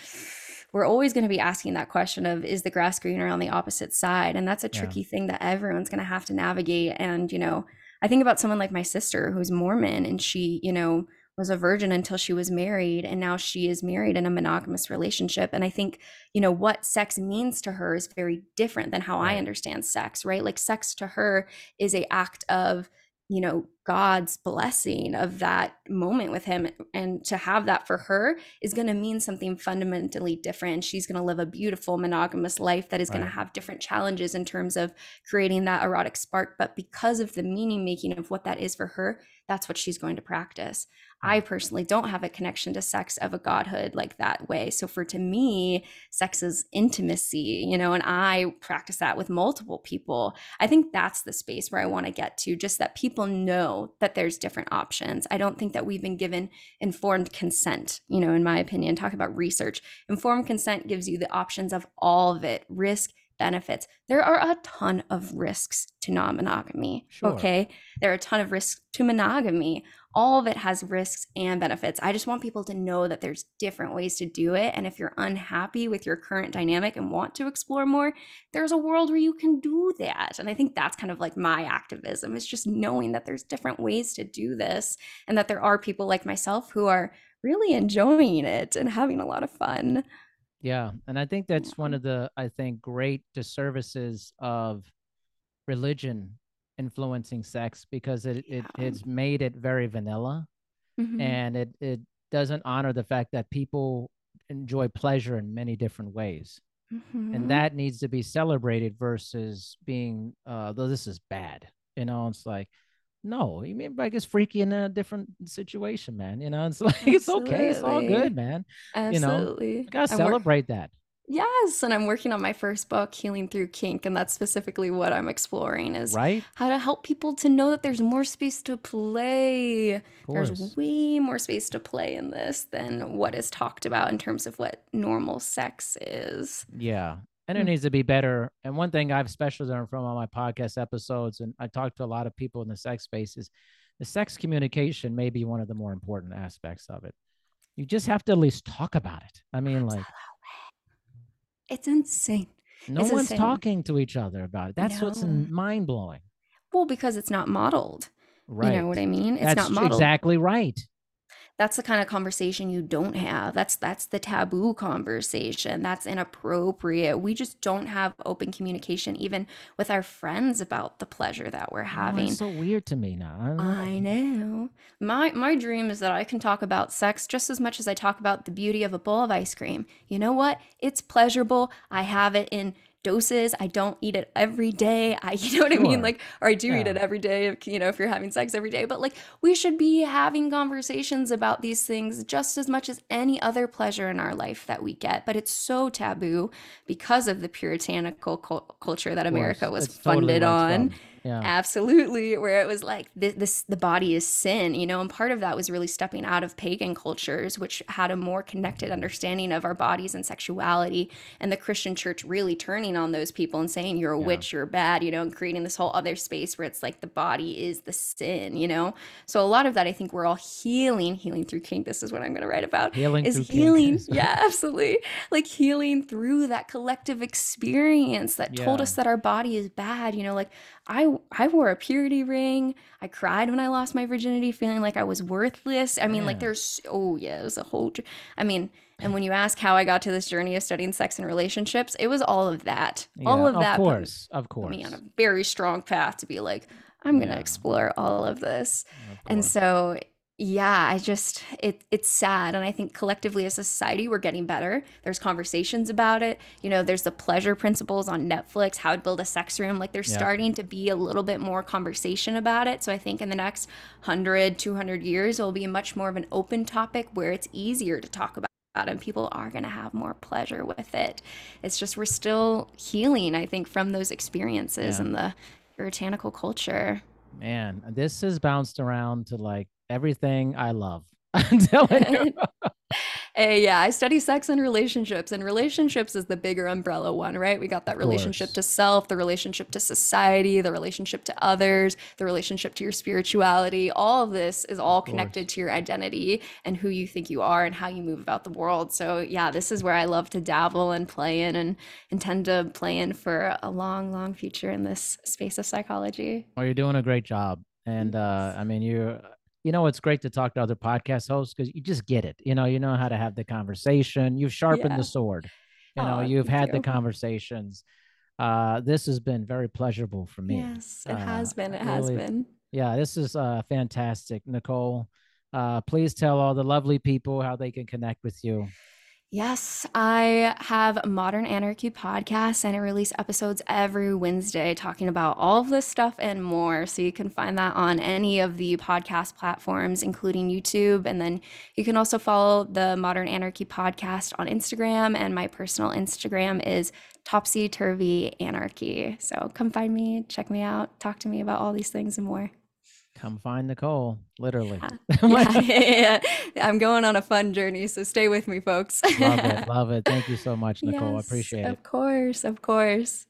[0.72, 3.50] we're always going to be asking that question of is the grass greener on the
[3.50, 4.36] opposite side?
[4.36, 4.80] And that's a Yeah.
[4.80, 6.96] tricky thing that everyone's going to have to navigate.
[6.98, 7.66] And you know
[8.04, 11.06] i think about someone like my sister who's mormon and she you know
[11.38, 14.90] was a virgin until she was married and now she is married in a monogamous
[14.90, 15.50] relationship.
[15.52, 15.98] And i think
[16.34, 20.24] you know what sex means to her is very different than how i understand sex
[20.24, 20.42] right?
[20.44, 21.46] Like sex to her
[21.78, 22.90] is a act of
[23.32, 28.38] you know god's blessing of that moment with him and to have that for her
[28.60, 30.84] is going to mean something fundamentally different.
[30.84, 34.34] She's going to live a beautiful monogamous life that is going to have different challenges
[34.34, 34.92] in terms of
[35.28, 36.56] creating that erotic spark.
[36.58, 39.98] But because of the meaning making of what that is for her, that's what she's
[39.98, 40.86] going to practice.
[41.22, 44.70] I personally don't have a connection to sex of a godhood like that way.
[44.70, 49.78] So for to me, sex is intimacy, you know, and I practice that with multiple
[49.78, 50.34] people.
[50.58, 53.94] I think that's the space where I want to get to, just that people know
[54.00, 55.26] that there's different options.
[55.30, 56.50] I don't think that we've been given
[56.80, 58.96] informed consent, you know, in my opinion.
[58.96, 59.80] Talk about research.
[60.08, 63.10] Informed consent gives you the options of all of it risk,
[63.42, 63.88] benefits.
[64.08, 67.06] There are a ton of risks to non monogamy.
[67.08, 67.30] Sure.
[67.30, 67.68] Okay.
[68.00, 69.84] There are a ton of risks to monogamy.
[70.14, 71.98] All of it has risks and benefits.
[72.00, 74.74] I just want people to know that there's different ways to do it.
[74.76, 78.12] And if you're unhappy with your current dynamic and want to explore more,
[78.52, 80.36] there's a world where you can do that.
[80.38, 83.80] And I think that's kind of like my activism is just knowing that there's different
[83.80, 87.12] ways to do this and that there are people like myself who are
[87.42, 90.04] really enjoying it and having a lot of fun.
[90.62, 94.84] Yeah, and I think that's one of the I think great disservices of
[95.66, 96.38] religion
[96.78, 100.46] influencing sex because it, it it's made it very vanilla
[100.98, 101.20] Mhm.
[101.20, 102.00] and it it
[102.30, 104.10] doesn't honor the fact that people
[104.48, 106.60] enjoy pleasure in many different ways
[106.92, 107.34] Mhm.
[107.34, 112.28] and that needs to be celebrated versus being uh though this is bad you know
[112.28, 112.68] it's like
[113.24, 117.06] no you mean like it's freaky in a different situation man you know it's like
[117.06, 118.64] it's okay it's all good man
[118.94, 119.68] Absolutely.
[119.68, 120.90] you know, you gotta wor- celebrate that
[121.32, 125.12] yes, and I'm working on my first book, Healing Through Kink, and that's specifically what
[125.12, 128.76] I'm exploring is right how to help people to know that there's more space to
[128.76, 130.02] play.
[130.28, 134.46] There's way more space to play in this than what is talked about in terms
[134.46, 136.66] of what normal sex is.
[136.76, 137.16] Yeah.
[137.48, 137.66] And it Mm.
[137.66, 138.50] needs to be better.
[138.64, 142.04] And one thing I've especially learned from all my podcast episodes, and I talk to
[142.04, 143.50] a lot of people in the sex space, is
[143.98, 147.14] the sex communication may be one of the more important aspects of it.
[147.76, 149.42] You just have to at least talk about it.
[149.52, 150.04] I mean, like,
[151.68, 152.48] It's insane.
[152.88, 153.38] No It's one's insane.
[153.38, 154.76] talking to each other about it.
[154.76, 156.20] That's what's mind blowing.
[156.72, 158.08] Well, because it's not modeled.
[158.46, 158.74] Right.
[158.74, 159.34] You know what I mean?
[159.34, 159.92] It's That's not modeled.
[159.92, 160.78] exactly right.
[161.58, 163.54] That's the kind of conversation you don't have.
[163.54, 165.82] That's that's the taboo conversation.
[165.82, 167.20] That's inappropriate.
[167.20, 169.46] We just don't have open communication even
[169.76, 172.28] with our friends about the pleasure that we're Oh, having.
[172.28, 173.36] it's so weird to me now.
[173.40, 173.70] I know.
[173.82, 174.68] I know.
[174.98, 177.94] My my dream is that I can talk about sex just as much as I
[177.94, 179.86] talk about the beauty of a bowl of ice cream.
[180.08, 180.58] You know what?
[180.80, 181.70] It's pleasurable.
[181.90, 183.54] I have it in doses.
[183.60, 185.16] I don't eat it every day.
[185.22, 185.92] I you know what I mean?
[185.94, 186.02] Sure.
[186.02, 186.92] Like or I do eat Yeah.
[186.92, 189.54] it every day, if- you know, if you're having sex every day, but like we
[189.54, 194.20] should be having conversations about these things just as much as any other pleasure in
[194.20, 195.26] our life that we get.
[195.26, 196.50] But it's so taboo
[196.86, 200.72] because of the puritanical cul- culture that Of America was It's totally funded where it's
[200.82, 200.98] on from.
[201.24, 201.40] Yeah.
[201.44, 205.30] absolutely where it was like this, this the body is sin you know and part
[205.30, 209.52] of that was really stepping out of pagan cultures which had a more connected understanding
[209.52, 211.10] of our bodies and sexuality
[211.40, 214.26] and the christian church really turning on those people and saying you're a Yeah.
[214.26, 217.06] witch you're bad you know and creating this whole other space where it's like the
[217.06, 218.94] body is the sin you know
[219.26, 222.10] so a lot of that i think we're all healing healing through kink this is
[222.12, 223.58] what i'm going to write about Healing is through kink.
[223.60, 224.98] healing yeah absolutely
[225.30, 230.22] like healing through that collective experience that told us that our body is bad you
[230.22, 230.50] know like
[230.86, 232.74] i i wore a purity ring.
[233.00, 235.98] I cried when i lost my virginity feeling like i was worthless.
[236.00, 237.92] I mean like there's oh yeah it was a whole
[238.36, 241.18] i mean and when you ask how i got to this journey of studying sex
[241.18, 243.06] and relationships it was all of that.
[243.26, 244.28] All Yeah, of that Of put- course.
[244.32, 246.66] Of put me on a very strong path to be like
[247.04, 247.40] i'm going to Yeah.
[247.40, 248.84] explore all of this.
[249.12, 249.98] Of and so
[250.38, 254.46] yeah i just it it's sad and i think collectively as a society we're getting
[254.46, 254.82] better.
[255.04, 256.40] There's conversations about it.
[256.62, 259.78] You know there's the pleasure principles on netflix how to build a sex room.
[259.78, 260.16] Like there's Yeah.
[260.18, 262.82] starting to be a little bit more conversation about it.
[262.82, 263.68] So i think in the next
[264.04, 268.00] 100 200 years it will be much more of an open topic where it's easier
[268.00, 271.20] to talk about and people are going to have more pleasure with it.
[271.62, 275.04] It's just we're still healing i think from those experiences Yeah.
[275.04, 275.34] and the
[275.76, 277.02] puritanical culture.
[277.38, 281.04] Man, this has bounced around to like everything I love.
[281.34, 282.32] I'm telling you.
[283.34, 287.58] Hey, yeah, I study sex and relationships, and relationships is the bigger umbrella one, right?
[287.58, 292.26] We got that relationship to self, the relationship to society, the relationship to others, the
[292.26, 293.90] relationship to your spirituality.
[293.90, 297.64] All of this is all connected to your identity and who you think you are
[297.64, 298.92] and how you move about the world.
[298.92, 301.76] So, yeah, this is where I love to dabble and play in and
[302.10, 306.46] intend to play in for a long, long future in this space of psychology.
[306.54, 307.62] Well, you're doing a great job.
[307.86, 309.18] And uh, I mean, you
[309.64, 312.36] you know, it's great to talk to other podcast hosts because you just get it.
[312.44, 314.36] You know, you know how to have the conversation.
[314.36, 314.96] You've sharpened Yeah.
[314.96, 315.48] the sword.
[315.96, 317.84] You know, Aw, you've had the conversations.
[318.38, 320.56] Uh, this has been very pleasurable for me.
[320.58, 321.74] Yes, it Uh, has been.
[321.74, 322.46] It I has been.
[322.72, 325.06] Yeah, this is uh, fantastic, Nicole.
[325.52, 328.68] Uh, please tell all the lovely people how they can connect with you.
[329.34, 335.58] Yes, I have Modern Anarchy podcast and I release episodes every Wednesday talking about all
[335.58, 336.84] of this stuff and more.
[336.84, 341.06] So you can find that on any of the podcast platforms, including YouTube.
[341.06, 341.40] And then
[341.76, 345.16] you can also follow the Modern Anarchy podcast on Instagram.
[345.16, 346.92] And my personal Instagram is
[347.24, 349.16] Topsy Turvy Anarchy.
[349.18, 352.26] So come find me, check me out, talk to me about all these things and
[352.26, 352.50] more.
[353.22, 354.80] Come find Nicole, literally.
[355.22, 355.22] Yeah,
[356.56, 357.86] yeah, I'm going on a fun journey.
[357.86, 359.00] So stay with me, folks.
[359.20, 359.68] love it.
[359.68, 360.04] Love it.
[360.04, 361.14] Thank you so much, Nicole.
[361.14, 361.70] I Yes, appreciate it.
[361.70, 363.26] Of course, of course.